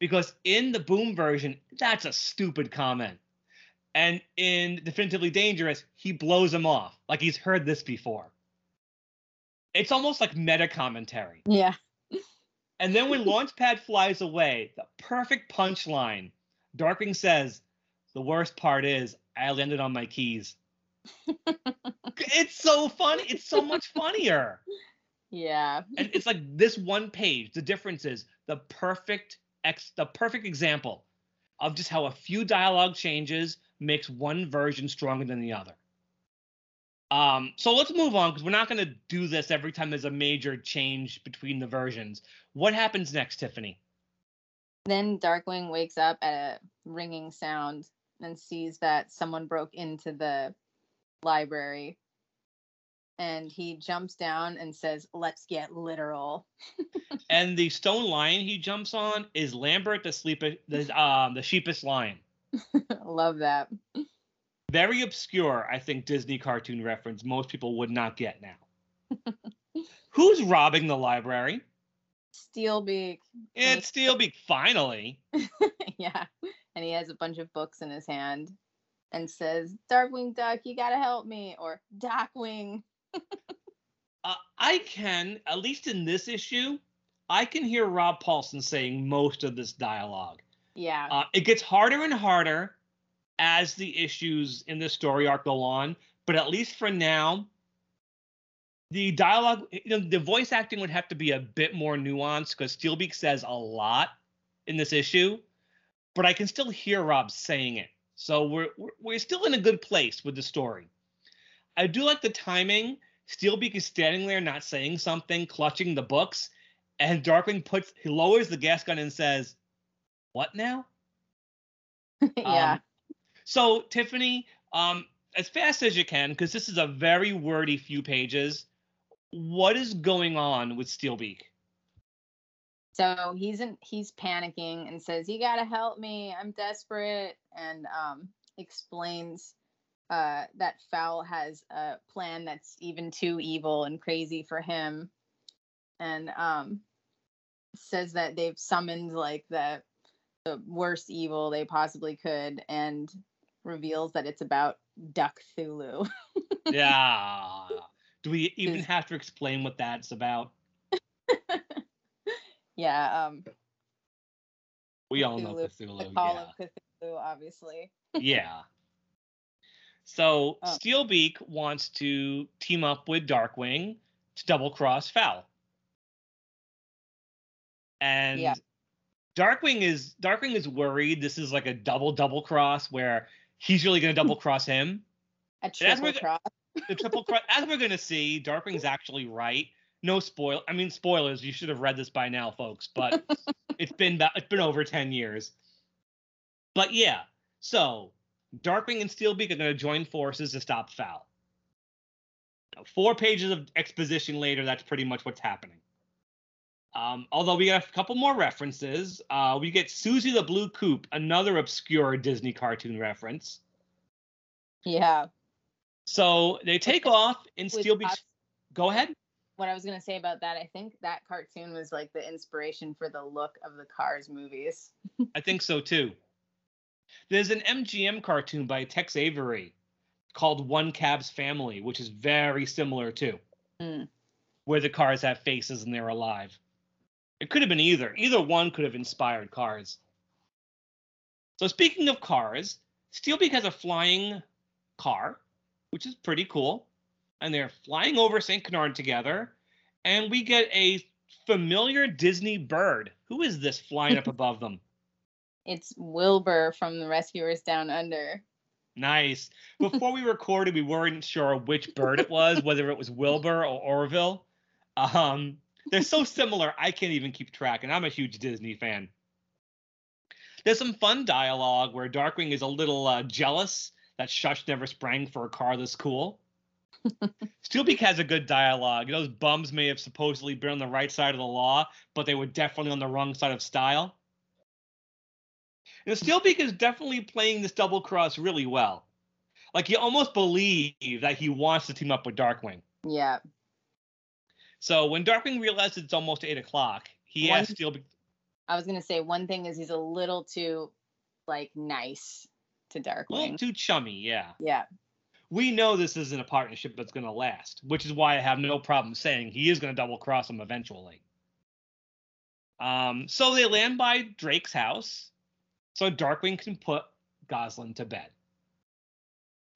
because 0.00 0.34
in 0.44 0.72
the 0.72 0.80
Boom 0.80 1.14
version, 1.14 1.56
that's 1.78 2.04
a 2.04 2.12
stupid 2.12 2.70
comment. 2.70 3.18
And 3.94 4.20
in 4.36 4.80
Definitively 4.84 5.30
Dangerous, 5.30 5.84
he 5.96 6.12
blows 6.12 6.54
him 6.54 6.64
off 6.66 6.98
like 7.08 7.20
he's 7.20 7.36
heard 7.36 7.66
this 7.66 7.82
before. 7.82 8.30
It's 9.74 9.92
almost 9.92 10.20
like 10.20 10.36
meta 10.36 10.68
commentary. 10.68 11.42
Yeah. 11.46 11.74
And 12.78 12.94
then 12.94 13.08
when 13.08 13.24
Launchpad 13.26 13.80
flies 13.80 14.20
away, 14.20 14.72
the 14.76 14.84
perfect 14.98 15.52
punchline, 15.52 16.32
Darkwing 16.76 17.14
says, 17.14 17.60
The 18.14 18.22
worst 18.22 18.56
part 18.56 18.84
is 18.84 19.16
I 19.36 19.50
landed 19.52 19.80
on 19.80 19.92
my 19.92 20.06
keys. 20.06 20.56
it's 22.18 22.56
so 22.56 22.88
funny. 22.88 23.24
It's 23.28 23.44
so 23.44 23.62
much 23.62 23.92
funnier. 23.92 24.60
Yeah. 25.30 25.82
And 25.96 26.10
it's 26.12 26.26
like 26.26 26.38
this 26.56 26.76
one 26.76 27.10
page. 27.10 27.52
The 27.52 27.62
difference 27.62 28.04
is 28.04 28.26
the 28.46 28.56
perfect 28.56 29.38
ex 29.64 29.92
the 29.96 30.06
perfect 30.06 30.46
example 30.46 31.04
of 31.60 31.74
just 31.74 31.88
how 31.88 32.06
a 32.06 32.10
few 32.10 32.44
dialogue 32.44 32.94
changes 32.94 33.58
makes 33.78 34.08
one 34.08 34.50
version 34.50 34.88
stronger 34.88 35.24
than 35.24 35.40
the 35.40 35.52
other. 35.52 35.74
Um, 37.10 37.52
so 37.56 37.74
let's 37.74 37.92
move 37.92 38.14
on 38.14 38.30
because 38.30 38.44
we're 38.44 38.50
not 38.50 38.68
going 38.68 38.84
to 38.84 38.94
do 39.08 39.26
this 39.26 39.50
every 39.50 39.72
time 39.72 39.90
there's 39.90 40.04
a 40.04 40.10
major 40.10 40.56
change 40.56 41.22
between 41.24 41.58
the 41.58 41.66
versions. 41.66 42.22
What 42.52 42.72
happens 42.72 43.12
next, 43.12 43.36
Tiffany? 43.36 43.78
Then 44.84 45.18
Darkwing 45.18 45.70
wakes 45.70 45.98
up 45.98 46.18
at 46.22 46.32
a 46.32 46.58
ringing 46.84 47.30
sound 47.30 47.86
and 48.20 48.38
sees 48.38 48.78
that 48.78 49.12
someone 49.12 49.46
broke 49.46 49.74
into 49.74 50.12
the 50.12 50.54
library. 51.22 51.98
And 53.18 53.50
he 53.50 53.76
jumps 53.76 54.14
down 54.14 54.56
and 54.56 54.74
says, 54.74 55.06
Let's 55.12 55.44
get 55.44 55.74
literal. 55.76 56.46
and 57.30 57.56
the 57.56 57.68
stone 57.68 58.08
lion 58.08 58.40
he 58.40 58.56
jumps 58.56 58.94
on 58.94 59.26
is 59.34 59.54
Lambert 59.54 60.04
the 60.04 60.12
sleep 60.12 60.42
the 60.68 60.98
um 60.98 61.34
the 61.34 61.42
sheepish 61.42 61.82
lion. 61.84 62.18
Love 63.04 63.38
that. 63.38 63.68
Very 64.70 65.02
obscure, 65.02 65.68
I 65.70 65.78
think, 65.78 66.06
Disney 66.06 66.38
cartoon 66.38 66.82
reference 66.84 67.24
most 67.24 67.48
people 67.48 67.76
would 67.78 67.90
not 67.90 68.16
get 68.16 68.40
now. 68.40 69.32
Who's 70.10 70.42
robbing 70.42 70.86
the 70.86 70.96
library? 70.96 71.60
Steelbeak. 72.32 73.18
It's 73.56 73.90
Steelbeak, 73.90 74.34
finally. 74.46 75.20
yeah. 75.98 76.24
And 76.76 76.84
he 76.84 76.92
has 76.92 77.08
a 77.08 77.14
bunch 77.14 77.38
of 77.38 77.52
books 77.52 77.82
in 77.82 77.90
his 77.90 78.06
hand 78.06 78.52
and 79.10 79.28
says, 79.28 79.74
Darkwing 79.90 80.34
Duck, 80.36 80.60
you 80.62 80.76
gotta 80.76 80.98
help 80.98 81.26
me, 81.26 81.56
or 81.58 81.80
Dockwing. 81.98 82.82
uh, 84.24 84.34
I 84.56 84.78
can, 84.78 85.40
at 85.48 85.58
least 85.58 85.88
in 85.88 86.04
this 86.04 86.28
issue, 86.28 86.78
I 87.28 87.44
can 87.44 87.64
hear 87.64 87.86
Rob 87.86 88.22
Paulsen 88.22 88.62
saying 88.62 89.08
most 89.08 89.42
of 89.42 89.56
this 89.56 89.72
dialogue. 89.72 90.42
Yeah. 90.76 91.08
Uh, 91.10 91.24
it 91.32 91.40
gets 91.40 91.60
harder 91.60 92.04
and 92.04 92.14
harder 92.14 92.76
as 93.40 93.74
the 93.74 93.98
issues 93.98 94.62
in 94.68 94.78
the 94.78 94.88
story 94.88 95.26
arc 95.26 95.44
go 95.44 95.62
on, 95.62 95.96
but 96.26 96.36
at 96.36 96.50
least 96.50 96.76
for 96.76 96.90
now, 96.90 97.46
the 98.90 99.10
dialogue, 99.12 99.66
you 99.72 99.80
know, 99.86 99.98
the 99.98 100.18
voice 100.18 100.52
acting 100.52 100.78
would 100.80 100.90
have 100.90 101.08
to 101.08 101.14
be 101.14 101.30
a 101.30 101.40
bit 101.40 101.74
more 101.74 101.96
nuanced 101.96 102.56
because 102.56 102.76
Steelbeak 102.76 103.14
says 103.14 103.44
a 103.46 103.52
lot 103.52 104.10
in 104.66 104.76
this 104.76 104.92
issue, 104.92 105.38
but 106.14 106.26
I 106.26 106.32
can 106.32 106.46
still 106.46 106.70
hear 106.70 107.02
Rob 107.02 107.30
saying 107.30 107.76
it. 107.76 107.88
So 108.16 108.44
we're 108.46 108.68
we're 109.00 109.18
still 109.18 109.44
in 109.44 109.54
a 109.54 109.60
good 109.60 109.80
place 109.80 110.24
with 110.24 110.34
the 110.34 110.42
story. 110.42 110.88
I 111.76 111.86
do 111.86 112.04
like 112.04 112.20
the 112.20 112.28
timing. 112.28 112.98
Steelbeak 113.28 113.74
is 113.74 113.86
standing 113.86 114.26
there, 114.26 114.40
not 114.40 114.64
saying 114.64 114.98
something, 114.98 115.46
clutching 115.46 115.94
the 115.94 116.02
books, 116.02 116.50
and 116.98 117.24
Darkwing 117.24 117.64
puts 117.64 117.94
he 118.02 118.10
lowers 118.10 118.48
the 118.48 118.56
gas 118.56 118.84
gun 118.84 118.98
and 118.98 119.12
says, 119.12 119.54
"What 120.32 120.54
now?" 120.54 120.84
yeah. 122.36 122.72
Um, 122.72 122.80
so 123.44 123.82
Tiffany, 123.82 124.46
um, 124.72 125.04
as 125.36 125.48
fast 125.48 125.82
as 125.82 125.96
you 125.96 126.04
can, 126.04 126.30
because 126.30 126.52
this 126.52 126.68
is 126.68 126.78
a 126.78 126.86
very 126.86 127.32
wordy 127.32 127.76
few 127.76 128.02
pages. 128.02 128.66
What 129.30 129.76
is 129.76 129.94
going 129.94 130.36
on 130.36 130.76
with 130.76 130.88
Steelbeak? 130.88 131.42
So 132.92 133.34
he's 133.36 133.60
in, 133.60 133.78
he's 133.80 134.12
panicking 134.12 134.88
and 134.88 135.00
says, 135.00 135.28
"You 135.28 135.38
gotta 135.38 135.64
help 135.64 135.98
me! 135.98 136.34
I'm 136.38 136.50
desperate!" 136.50 137.36
And 137.56 137.86
um, 137.86 138.28
explains 138.58 139.54
uh, 140.10 140.44
that 140.56 140.80
FOWL 140.90 141.22
has 141.22 141.62
a 141.70 141.94
plan 142.12 142.44
that's 142.44 142.76
even 142.80 143.10
too 143.10 143.38
evil 143.40 143.84
and 143.84 144.00
crazy 144.00 144.42
for 144.42 144.60
him, 144.60 145.08
and 146.00 146.30
um, 146.36 146.80
says 147.76 148.12
that 148.14 148.36
they've 148.36 148.58
summoned 148.58 149.12
like 149.12 149.44
the 149.48 149.82
the 150.44 150.60
worst 150.66 151.10
evil 151.10 151.50
they 151.50 151.64
possibly 151.64 152.16
could, 152.16 152.62
and 152.68 153.08
reveals 153.64 154.12
that 154.12 154.26
it's 154.26 154.40
about 154.40 154.78
Duck 155.12 155.40
Thulu. 155.56 156.08
yeah. 156.66 157.68
Do 158.22 158.30
we 158.30 158.52
even 158.56 158.80
have 158.80 159.06
to 159.06 159.14
explain 159.14 159.62
what 159.64 159.78
that's 159.78 160.12
about? 160.12 160.50
yeah. 162.76 163.26
Um. 163.26 163.44
We 165.10 165.20
Cthulhu, 165.20 165.26
all 165.26 165.38
know 165.38 165.54
Cthulhu. 165.54 165.98
The 165.98 166.14
call 166.14 166.34
yeah. 166.34 166.42
of 166.42 166.70
Cthulhu, 167.02 167.16
obviously. 167.16 167.90
yeah. 168.14 168.60
So 170.04 170.58
oh. 170.62 170.66
Steelbeak 170.78 171.40
wants 171.48 171.88
to 171.90 172.46
team 172.60 172.84
up 172.84 173.08
with 173.08 173.26
Darkwing 173.26 173.96
to 174.36 174.46
double 174.46 174.70
cross 174.70 175.08
FOWL. 175.10 175.44
And 178.00 178.40
yeah. 178.40 178.54
Darkwing 179.36 179.82
is 179.82 180.14
Darkwing 180.22 180.54
is 180.54 180.68
worried 180.68 181.20
this 181.20 181.38
is 181.38 181.52
like 181.52 181.66
a 181.66 181.74
double 181.74 182.12
double 182.12 182.42
cross 182.42 182.90
where 182.90 183.28
he's 183.60 183.84
really 183.84 184.00
going 184.00 184.12
to 184.12 184.20
double 184.20 184.34
cross 184.34 184.66
him. 184.66 185.02
A 185.62 185.70
triple 185.70 186.12
cross. 186.14 186.40
The 186.88 186.94
triple 186.94 187.22
cross. 187.22 187.42
As 187.48 187.68
we're 187.68 187.76
going 187.76 187.90
to 187.90 187.98
see, 187.98 188.42
Darkwing's 188.44 188.84
actually 188.84 189.26
right. 189.26 189.66
No 190.02 190.18
spoil. 190.18 190.62
I 190.66 190.72
mean 190.72 190.90
spoilers. 190.90 191.44
You 191.44 191.52
should 191.52 191.68
have 191.68 191.80
read 191.80 191.96
this 191.96 192.08
by 192.08 192.28
now, 192.28 192.50
folks. 192.50 192.88
But 192.94 193.22
it's 193.78 193.92
been 193.92 194.20
it's 194.34 194.48
been 194.48 194.60
over 194.60 194.82
ten 194.82 195.12
years. 195.12 195.52
But 196.74 196.94
yeah, 196.94 197.20
so 197.60 198.12
Darkwing 198.62 199.02
and 199.02 199.10
Steelbeak 199.10 199.50
are 199.50 199.56
going 199.56 199.58
to 199.58 199.74
join 199.74 200.06
forces 200.06 200.52
to 200.52 200.60
stop 200.60 200.90
FOWL. 200.90 201.26
Four 202.94 203.14
pages 203.14 203.50
of 203.50 203.68
exposition 203.76 204.40
later, 204.40 204.64
that's 204.64 204.82
pretty 204.82 205.04
much 205.04 205.24
what's 205.26 205.40
happening. 205.40 205.76
Um, 206.94 207.26
although 207.30 207.56
we 207.56 207.66
got 207.66 207.86
a 207.86 207.92
couple 207.92 208.14
more 208.16 208.34
references. 208.34 209.22
Uh, 209.30 209.58
we 209.60 209.70
get 209.70 209.90
Susie 209.90 210.32
the 210.32 210.42
Blue 210.42 210.68
Coupe, 210.68 211.06
another 211.12 211.58
obscure 211.58 212.16
Disney 212.16 212.52
cartoon 212.52 212.98
reference. 212.98 213.60
Yeah. 214.84 215.26
So 216.04 216.58
they 216.64 216.78
take 216.78 217.06
off 217.06 217.36
in 217.56 217.68
Steelbeak's. 217.68 218.24
Go 218.72 218.90
ahead. 218.90 219.14
What 219.56 219.68
I 219.68 219.74
was 219.74 219.84
going 219.84 219.96
to 219.96 220.02
say 220.02 220.16
about 220.16 220.40
that, 220.40 220.56
I 220.56 220.68
think 220.72 220.94
that 221.02 221.20
cartoon 221.28 221.72
was 221.72 221.92
like 221.92 222.12
the 222.12 222.26
inspiration 222.26 222.94
for 222.98 223.08
the 223.08 223.22
look 223.22 223.56
of 223.64 223.76
the 223.76 223.84
Cars 223.84 224.28
movies. 224.28 224.90
I 225.34 225.40
think 225.40 225.62
so 225.62 225.80
too. 225.80 226.12
There's 227.28 227.50
an 227.50 227.60
MGM 227.60 228.22
cartoon 228.22 228.66
by 228.66 228.84
Tex 228.84 229.16
Avery 229.16 229.74
called 230.32 230.68
One 230.68 230.92
Cab's 230.92 231.30
Family, 231.30 231.80
which 231.80 232.00
is 232.00 232.08
very 232.08 232.64
similar 232.64 233.12
too, 233.12 233.38
mm. 233.80 234.08
where 234.64 234.80
the 234.80 234.88
cars 234.88 235.22
have 235.22 235.40
faces 235.40 235.82
and 235.82 235.94
they're 235.94 236.08
alive. 236.08 236.56
It 237.40 237.48
could 237.48 237.62
have 237.62 237.68
been 237.68 237.80
either. 237.80 238.14
Either 238.16 238.40
one 238.40 238.70
could 238.70 238.84
have 238.84 238.94
inspired 238.94 239.50
cars. 239.50 239.98
So 241.56 241.66
speaking 241.66 242.08
of 242.08 242.20
cars, 242.20 242.78
Steelbeak 243.12 243.50
has 243.52 243.64
a 243.64 243.70
flying 243.70 244.42
car, 244.98 245.38
which 245.90 246.06
is 246.06 246.14
pretty 246.14 246.44
cool. 246.44 246.86
And 247.40 247.52
they're 247.52 247.70
flying 247.84 248.18
over 248.18 248.40
St. 248.40 248.62
Canard 248.62 248.94
together. 248.94 249.52
And 250.04 250.30
we 250.30 250.42
get 250.42 250.68
a 250.74 251.04
familiar 251.46 252.06
Disney 252.06 252.58
bird. 252.58 253.10
Who 253.28 253.42
is 253.42 253.58
this 253.60 253.80
flying 253.80 254.18
up 254.18 254.26
above 254.28 254.60
them? 254.60 254.80
It's 255.64 255.94
Wilbur 255.96 256.74
from 256.78 257.00
the 257.00 257.08
Rescuers 257.08 257.62
Down 257.62 257.90
Under. 257.90 258.42
Nice. 258.96 259.50
Before 259.78 260.12
we 260.12 260.22
recorded, 260.24 260.74
we 260.74 260.82
weren't 260.82 261.24
sure 261.24 261.56
which 261.56 261.94
bird 261.94 262.20
it 262.20 262.28
was, 262.28 262.62
whether 262.62 262.90
it 262.90 262.98
was 262.98 263.10
Wilbur 263.10 263.64
or 263.64 263.80
Orville. 263.80 264.44
Um, 264.96 265.58
they're 265.90 266.02
so 266.02 266.24
similar, 266.24 266.74
I 266.78 266.90
can't 266.90 267.12
even 267.12 267.32
keep 267.32 267.50
track, 267.50 267.84
and 267.84 267.92
I'm 267.92 268.04
a 268.04 268.08
huge 268.08 268.38
Disney 268.38 268.74
fan. 268.74 269.08
There's 270.64 270.78
some 270.78 270.94
fun 270.94 271.24
dialogue 271.24 271.94
where 271.94 272.08
Darkwing 272.08 272.52
is 272.52 272.62
a 272.62 272.66
little 272.66 273.06
uh, 273.06 273.22
jealous 273.22 273.92
that 274.18 274.30
Shush 274.30 274.66
never 274.68 274.86
sprang 274.86 275.26
for 275.26 275.46
a 275.46 275.48
car 275.48 275.76
this 275.76 275.96
cool. 275.96 276.38
Steelbeak 277.64 277.98
has 277.98 278.18
a 278.18 278.24
good 278.24 278.46
dialogue. 278.46 279.08
Those 279.08 279.28
bums 279.28 279.72
may 279.72 279.86
have 279.86 279.98
supposedly 279.98 280.54
been 280.54 280.70
on 280.70 280.78
the 280.78 280.86
right 280.86 281.10
side 281.10 281.34
of 281.34 281.38
the 281.38 281.44
law, 281.44 281.88
but 282.14 282.26
they 282.26 282.34
were 282.34 282.46
definitely 282.46 282.92
on 282.92 282.98
the 282.98 283.06
wrong 283.06 283.32
side 283.32 283.52
of 283.52 283.62
style. 283.62 284.16
And 286.06 286.16
Steelbeak 286.16 286.58
is 286.58 286.72
definitely 286.72 287.22
playing 287.22 287.62
this 287.62 287.72
double 287.72 288.00
cross 288.00 288.38
really 288.38 288.66
well. 288.66 289.06
Like 289.74 289.88
you 289.88 289.98
almost 289.98 290.34
believe 290.34 291.22
that 291.22 291.38
he 291.38 291.48
wants 291.48 291.86
to 291.86 291.94
team 291.94 292.10
up 292.10 292.26
with 292.26 292.36
Darkwing. 292.36 292.80
Yeah. 293.06 293.38
So 294.80 295.06
when 295.06 295.24
Darkwing 295.24 295.60
realizes 295.60 296.04
it's 296.04 296.12
almost 296.12 296.44
eight 296.44 296.58
o'clock, 296.58 297.08
he 297.24 297.48
One- 297.48 297.60
asks 297.60 297.74
Steelbeak. 297.74 298.04
I 298.66 298.76
was 298.76 298.86
gonna 298.86 299.02
say 299.02 299.20
one 299.20 299.46
thing 299.46 299.66
is 299.66 299.76
he's 299.76 299.90
a 299.90 299.96
little 299.96 300.44
too 300.44 300.90
like 301.46 301.70
nice 301.74 302.46
to 302.90 303.00
Darkwing. 303.00 303.24
A 303.30 303.34
little 303.34 303.58
too 303.58 303.72
chummy, 303.72 304.20
yeah. 304.20 304.52
Yeah. 304.58 304.84
We 305.50 305.72
know 305.72 305.96
this 305.96 306.16
isn't 306.16 306.40
a 306.40 306.44
partnership 306.44 306.96
that's 306.96 307.10
going 307.10 307.26
to 307.26 307.32
last, 307.32 307.80
which 307.84 308.06
is 308.06 308.12
why 308.12 308.36
I 308.36 308.40
have 308.40 308.60
no 308.60 308.78
problem 308.78 309.16
saying 309.16 309.50
he 309.50 309.68
is 309.68 309.80
going 309.80 309.92
to 309.92 309.96
double 310.00 310.16
cross 310.16 310.48
him 310.48 310.60
eventually. 310.60 311.22
Um, 312.78 313.26
so 313.26 313.52
they 313.54 313.66
land 313.66 313.98
by 313.98 314.28
Drake's 314.38 314.72
house, 314.72 315.30
so 315.94 316.08
Darkwing 316.08 316.56
can 316.56 316.76
put 316.76 317.02
Gosalyn 317.48 317.96
to 317.96 318.04
bed. 318.04 318.28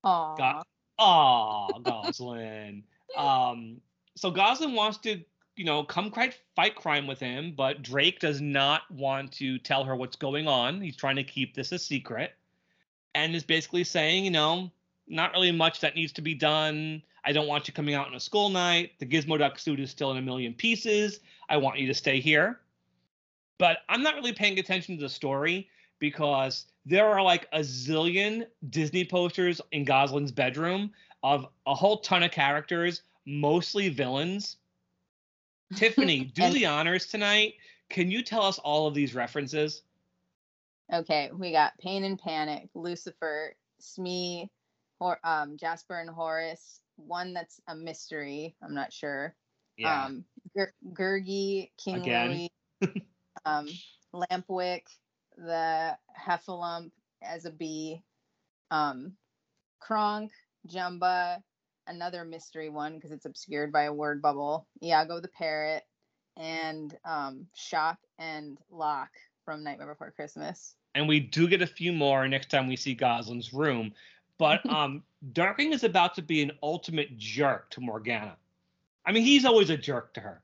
Aw. 0.05 0.37
Got- 0.37 0.67
Aw, 0.99 1.79
Gosalyn. 1.81 2.85
um, 3.17 3.81
so 4.17 4.31
Gosalyn 4.31 4.75
wants 4.75 4.99
to, 4.99 5.21
you 5.57 5.65
know, 5.65 5.85
come 5.85 6.11
fight, 6.11 6.75
crime 6.77 7.07
with 7.07 7.21
him, 7.21 7.55
but 7.57 7.83
Drake 7.83 8.21
does 8.21 8.41
not 8.41 8.83
want 8.91 9.33
to 9.33 9.59
tell 9.59 9.85
her 9.85 9.97
what's 9.97 10.17
going 10.17 10.47
on. 10.47 10.81
He's 10.81 10.97
trying 10.97 11.17
to 11.17 11.25
keep 11.25 11.55
this 11.55 11.73
a 11.73 11.79
secret, 11.79 12.33
and 13.15 13.35
is 13.35 13.45
basically 13.45 13.85
saying, 13.85 14.25
you 14.25 14.31
know, 14.31 14.71
not 15.07 15.33
really 15.33 15.53
much 15.53 15.81
that 15.81 15.95
needs 15.95 16.13
to 16.13 16.23
be 16.23 16.35
done. 16.35 17.03
I 17.25 17.33
don't 17.33 17.49
want 17.49 17.69
you 17.69 17.75
coming 17.75 17.95
out 17.95 18.07
on 18.07 18.15
a 18.15 18.21
school 18.21 18.49
night. 18.49 18.93
The 18.99 19.07
Gizmo 19.07 19.39
Duck 19.39 19.59
suit 19.59 19.81
is 19.81 19.91
still 19.91 20.11
in 20.11 20.19
a 20.19 20.23
million 20.23 20.55
pieces. 20.55 21.21
I 21.49 21.57
want 21.57 21.79
you 21.79 21.87
to 21.87 21.95
stay 21.95 22.21
here. 22.21 22.61
But 23.59 23.79
I'm 23.89 24.03
not 24.03 24.15
really 24.15 24.33
paying 24.33 24.59
attention 24.59 24.97
to 24.97 25.03
the 25.03 25.09
story 25.09 25.69
because 25.99 26.67
there 26.85 27.09
are 27.09 27.23
like 27.23 27.49
a 27.53 27.61
zillion 27.61 28.47
Disney 28.69 29.05
posters 29.05 29.61
in 29.73 29.85
Gosalyn's 29.85 30.33
bedroom 30.33 30.91
of 31.23 31.47
a 31.67 31.75
whole 31.75 31.99
ton 31.99 32.23
of 32.23 32.31
characters, 32.31 33.03
mostly 33.27 33.89
villains. 33.89 34.57
Tiffany, 35.77 36.25
do 36.25 36.43
And- 36.45 36.55
the 36.55 36.67
honors 36.67 37.07
tonight. 37.07 37.55
Can 37.91 38.11
you 38.11 38.23
tell 38.23 38.43
us 38.43 38.59
all 38.59 38.87
of 38.87 38.95
these 38.95 39.15
references? 39.15 39.83
Okay, 40.93 41.31
we 41.37 41.53
got 41.53 41.77
Pain 41.79 42.05
and 42.05 42.19
Panic, 42.19 42.69
Lucifer, 42.75 43.55
Smee, 43.79 44.51
Hor- 44.99 45.21
um, 45.25 45.57
Jasper 45.57 46.01
and 46.01 46.11
Horace. 46.11 46.81
One 46.97 47.35
that's 47.35 47.61
a 47.69 47.75
mystery. 47.75 48.55
I'm 48.63 48.75
not 48.75 48.93
sure. 48.93 49.35
Um, 49.85 50.25
Gur- 50.57 50.73
Gurgi, 50.93 51.71
King 51.83 51.97
Again. 51.97 52.49
Louie, 52.81 53.03
um, 53.45 53.69
Lampwick, 54.15 54.83
the 55.37 55.97
Heffalump 56.19 56.91
as 57.23 57.45
a 57.45 57.51
bee, 57.51 58.03
um, 58.71 59.13
Kronk, 59.81 60.31
Jumba, 60.69 61.43
another 61.87 62.25
mystery 62.25 62.69
one 62.69 62.95
because 62.95 63.13
it's 63.13 63.27
obscured 63.27 63.73
by 63.73 63.83
a 63.85 63.93
word 63.93 64.23
bubble, 64.23 64.67
Iago 64.83 65.21
the 65.21 65.29
parrot, 65.29 65.85
and 66.37 66.97
um, 67.05 67.47
Shock 67.55 67.99
and 68.19 68.59
Lock 68.71 69.11
from 69.45 69.63
Nightmare 69.63 69.89
Before 69.89 70.11
Christmas. 70.11 70.75
and 70.95 71.09
we 71.09 71.21
do 71.21 71.49
get 71.49 71.63
a 71.63 71.67
few 71.67 71.93
more 71.93 72.27
next 72.29 72.51
time 72.51 72.69
we 72.69 72.77
see 72.77 72.95
Gosalyn's 72.95 73.53
room. 73.53 73.93
But 74.39 74.65
um, 74.71 75.03
Darkwing 75.33 75.73
is 75.73 75.85
about 75.85 76.15
to 76.15 76.23
be 76.23 76.43
an 76.43 76.53
ultimate 76.63 77.17
jerk 77.19 77.71
to 77.71 77.81
Morgana. 77.81 78.37
I 79.07 79.13
mean, 79.13 79.25
he's 79.25 79.45
always 79.45 79.71
a 79.71 79.77
jerk 79.77 80.15
to 80.15 80.21
her. 80.21 80.41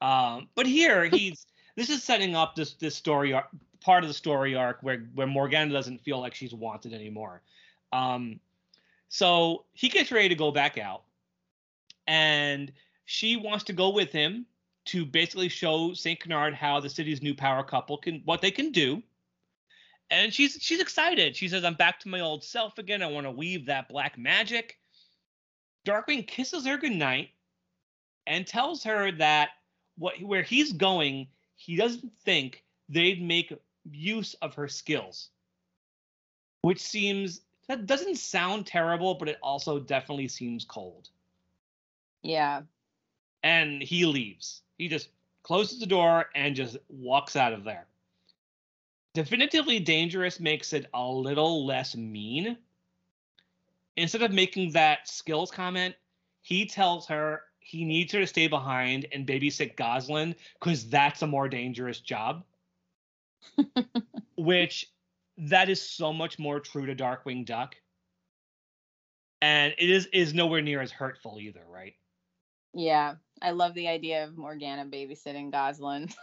Um, 0.00 0.48
but 0.54 0.66
here 0.66 1.04
he's 1.10 1.46
this 1.76 1.90
is 1.90 2.02
setting 2.02 2.36
up 2.36 2.54
this 2.54 2.74
this 2.74 2.94
story 2.94 3.32
arc, 3.32 3.46
part 3.80 4.04
of 4.04 4.08
the 4.08 4.14
story 4.14 4.54
arc 4.54 4.78
where 4.82 5.06
where 5.14 5.26
Morgana 5.26 5.72
doesn't 5.72 6.02
feel 6.02 6.20
like 6.20 6.34
she's 6.34 6.54
wanted 6.54 6.92
anymore. 6.92 7.42
Um, 7.92 8.40
so 9.08 9.64
he 9.72 9.88
gets 9.88 10.10
ready 10.12 10.28
to 10.28 10.34
go 10.34 10.50
back 10.50 10.78
out, 10.78 11.02
and 12.06 12.72
she 13.04 13.36
wants 13.36 13.64
to 13.64 13.72
go 13.72 13.90
with 13.90 14.10
him 14.10 14.46
to 14.86 15.04
basically 15.04 15.48
show 15.48 15.94
Saint 15.94 16.20
Canard 16.20 16.54
how 16.54 16.80
the 16.80 16.90
city's 16.90 17.22
new 17.22 17.34
power 17.34 17.62
couple 17.62 17.96
can 17.96 18.22
what 18.24 18.40
they 18.40 18.50
can 18.50 18.70
do 18.70 19.02
and 20.10 20.32
she's 20.32 20.58
she's 20.60 20.80
excited. 20.80 21.36
She 21.36 21.48
says, 21.48 21.64
"I'm 21.64 21.74
back 21.74 22.00
to 22.00 22.08
my 22.08 22.20
old 22.20 22.44
self 22.44 22.78
again. 22.78 23.02
I 23.02 23.06
want 23.06 23.26
to 23.26 23.30
weave 23.30 23.66
that 23.66 23.88
black 23.88 24.18
magic." 24.18 24.78
Darkwing 25.84 26.26
kisses 26.26 26.66
her 26.66 26.78
goodnight 26.78 27.30
and 28.26 28.46
tells 28.46 28.84
her 28.84 29.12
that 29.12 29.50
what 29.96 30.20
where 30.22 30.42
he's 30.42 30.72
going, 30.72 31.28
he 31.56 31.76
doesn't 31.76 32.12
think 32.24 32.64
they'd 32.88 33.22
make 33.22 33.52
use 33.90 34.34
of 34.34 34.54
her 34.54 34.68
skills. 34.68 35.30
Which 36.62 36.80
seems 36.80 37.40
that 37.68 37.86
doesn't 37.86 38.16
sound 38.16 38.66
terrible, 38.66 39.14
but 39.14 39.28
it 39.28 39.38
also 39.42 39.78
definitely 39.78 40.28
seems 40.28 40.64
cold. 40.64 41.08
Yeah. 42.22 42.62
And 43.42 43.82
he 43.82 44.06
leaves. 44.06 44.62
He 44.78 44.88
just 44.88 45.08
closes 45.42 45.78
the 45.78 45.86
door 45.86 46.26
and 46.34 46.56
just 46.56 46.76
walks 46.88 47.36
out 47.36 47.52
of 47.52 47.64
there. 47.64 47.86
Definitively 49.14 49.78
Dangerous 49.78 50.40
makes 50.40 50.72
it 50.72 50.86
a 50.92 51.06
little 51.06 51.64
less 51.64 51.94
mean. 51.94 52.56
Instead 53.96 54.22
of 54.22 54.32
making 54.32 54.72
that 54.72 55.08
skills 55.08 55.50
comment, 55.50 55.94
he 56.42 56.66
tells 56.66 57.06
her 57.06 57.42
he 57.60 57.84
needs 57.84 58.12
her 58.12 58.20
to 58.20 58.26
stay 58.26 58.48
behind 58.48 59.06
and 59.12 59.26
babysit 59.26 59.76
Gosalyn 59.76 60.34
because 60.58 60.88
that's 60.88 61.22
a 61.22 61.26
more 61.26 61.48
dangerous 61.48 62.00
job. 62.00 62.44
Which 64.36 64.90
that 65.36 65.68
is 65.68 65.80
so 65.80 66.12
much 66.12 66.38
more 66.38 66.60
true 66.60 66.86
to 66.86 66.94
Darkwing 66.94 67.44
Duck. 67.44 67.76
And 69.42 69.74
it 69.78 69.90
is 69.90 70.06
is 70.12 70.32
nowhere 70.32 70.62
near 70.62 70.80
as 70.80 70.90
hurtful 70.90 71.38
either, 71.40 71.64
right? 71.68 71.94
Yeah. 72.72 73.16
I 73.42 73.50
love 73.50 73.74
the 73.74 73.88
idea 73.88 74.24
of 74.24 74.36
Morgana 74.36 74.86
babysitting 74.86 75.52
Gosalyn. 75.52 76.14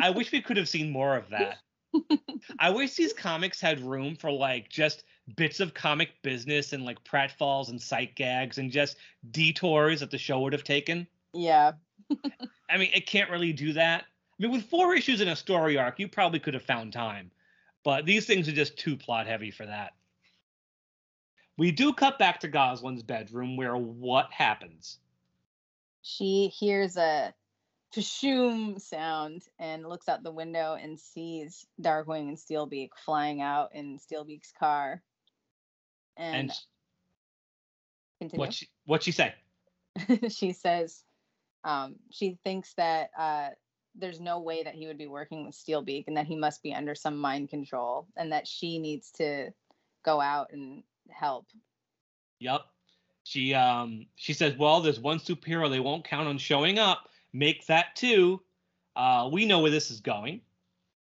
I 0.00 0.10
wish 0.10 0.32
we 0.32 0.42
could 0.42 0.56
have 0.56 0.68
seen 0.68 0.90
more 0.90 1.16
of 1.16 1.30
that. 1.30 1.58
I 2.58 2.70
wish 2.70 2.94
these 2.94 3.12
comics 3.12 3.60
had 3.60 3.80
room 3.80 4.16
for 4.16 4.30
like 4.30 4.68
just 4.68 5.04
bits 5.36 5.60
of 5.60 5.74
comic 5.74 6.10
business 6.22 6.72
and 6.72 6.84
like 6.84 7.02
pratfalls 7.04 7.68
and 7.68 7.80
sight 7.80 8.14
gags 8.16 8.58
and 8.58 8.70
just 8.70 8.96
detours 9.30 10.00
that 10.00 10.10
the 10.10 10.18
show 10.18 10.40
would 10.40 10.52
have 10.52 10.64
taken. 10.64 11.06
yeah. 11.32 11.72
I 12.70 12.78
mean, 12.78 12.90
it 12.94 13.06
can't 13.06 13.30
really 13.30 13.52
do 13.52 13.72
that. 13.74 14.02
I 14.02 14.42
mean, 14.42 14.52
with 14.52 14.64
four 14.64 14.94
issues 14.94 15.20
in 15.20 15.28
a 15.28 15.36
story 15.36 15.76
arc, 15.76 15.98
you 15.98 16.08
probably 16.08 16.38
could 16.38 16.54
have 16.54 16.62
found 16.62 16.92
time, 16.92 17.30
but 17.84 18.06
these 18.06 18.26
things 18.26 18.48
are 18.48 18.52
just 18.52 18.76
too 18.76 18.96
plot 18.96 19.26
heavy 19.26 19.50
for 19.50 19.66
that. 19.66 19.92
We 21.58 21.70
do 21.70 21.92
cut 21.92 22.18
back 22.18 22.40
to 22.40 22.48
Gosalyn's 22.48 23.02
bedroom 23.02 23.56
where 23.56 23.76
what 23.76 24.32
happens? 24.32 24.98
She 26.02 26.48
hears 26.48 26.96
a 26.96 27.32
pshoom 27.94 28.80
sound 28.80 29.42
and 29.58 29.86
looks 29.86 30.08
out 30.08 30.22
the 30.22 30.30
window 30.30 30.76
and 30.80 30.98
sees 30.98 31.66
Darkwing 31.80 32.28
and 32.28 32.38
Steelbeak 32.38 32.90
flying 33.04 33.42
out 33.42 33.74
in 33.74 33.98
Steelbeak's 33.98 34.52
car. 34.58 35.02
And, 36.16 36.50
And 36.50 36.52
continue. 38.20 38.40
what 38.40 38.54
she, 38.54 38.68
what 38.86 39.02
she 39.02 39.12
say? 39.12 39.34
she 40.30 40.52
says 40.52 41.04
um, 41.64 41.96
she 42.10 42.38
thinks 42.44 42.74
that 42.74 43.10
uh, 43.18 43.50
there's 43.94 44.20
no 44.20 44.40
way 44.40 44.62
that 44.62 44.74
he 44.74 44.86
would 44.86 44.98
be 44.98 45.06
working 45.06 45.44
with 45.44 45.54
Steelbeak 45.54 46.04
and 46.06 46.16
that 46.16 46.26
he 46.26 46.36
must 46.36 46.62
be 46.62 46.74
under 46.74 46.94
some 46.94 47.16
mind 47.16 47.50
control 47.50 48.06
and 48.16 48.32
that 48.32 48.46
she 48.46 48.78
needs 48.78 49.10
to 49.12 49.50
go 50.04 50.20
out 50.20 50.48
and 50.52 50.82
help. 51.10 51.46
Yep. 52.40 52.62
She 53.24 53.54
um 53.54 54.06
she 54.16 54.32
says, 54.32 54.56
"Well, 54.56 54.80
there's 54.80 54.98
one 54.98 55.20
superhero 55.20 55.70
they 55.70 55.80
won't 55.80 56.04
count 56.04 56.26
on 56.26 56.38
showing 56.38 56.78
up. 56.78 57.08
Make 57.32 57.66
that 57.66 57.94
two." 57.94 58.42
Uh, 58.96 59.28
we 59.32 59.46
know 59.46 59.60
where 59.60 59.70
this 59.70 59.90
is 59.90 60.00
going. 60.00 60.40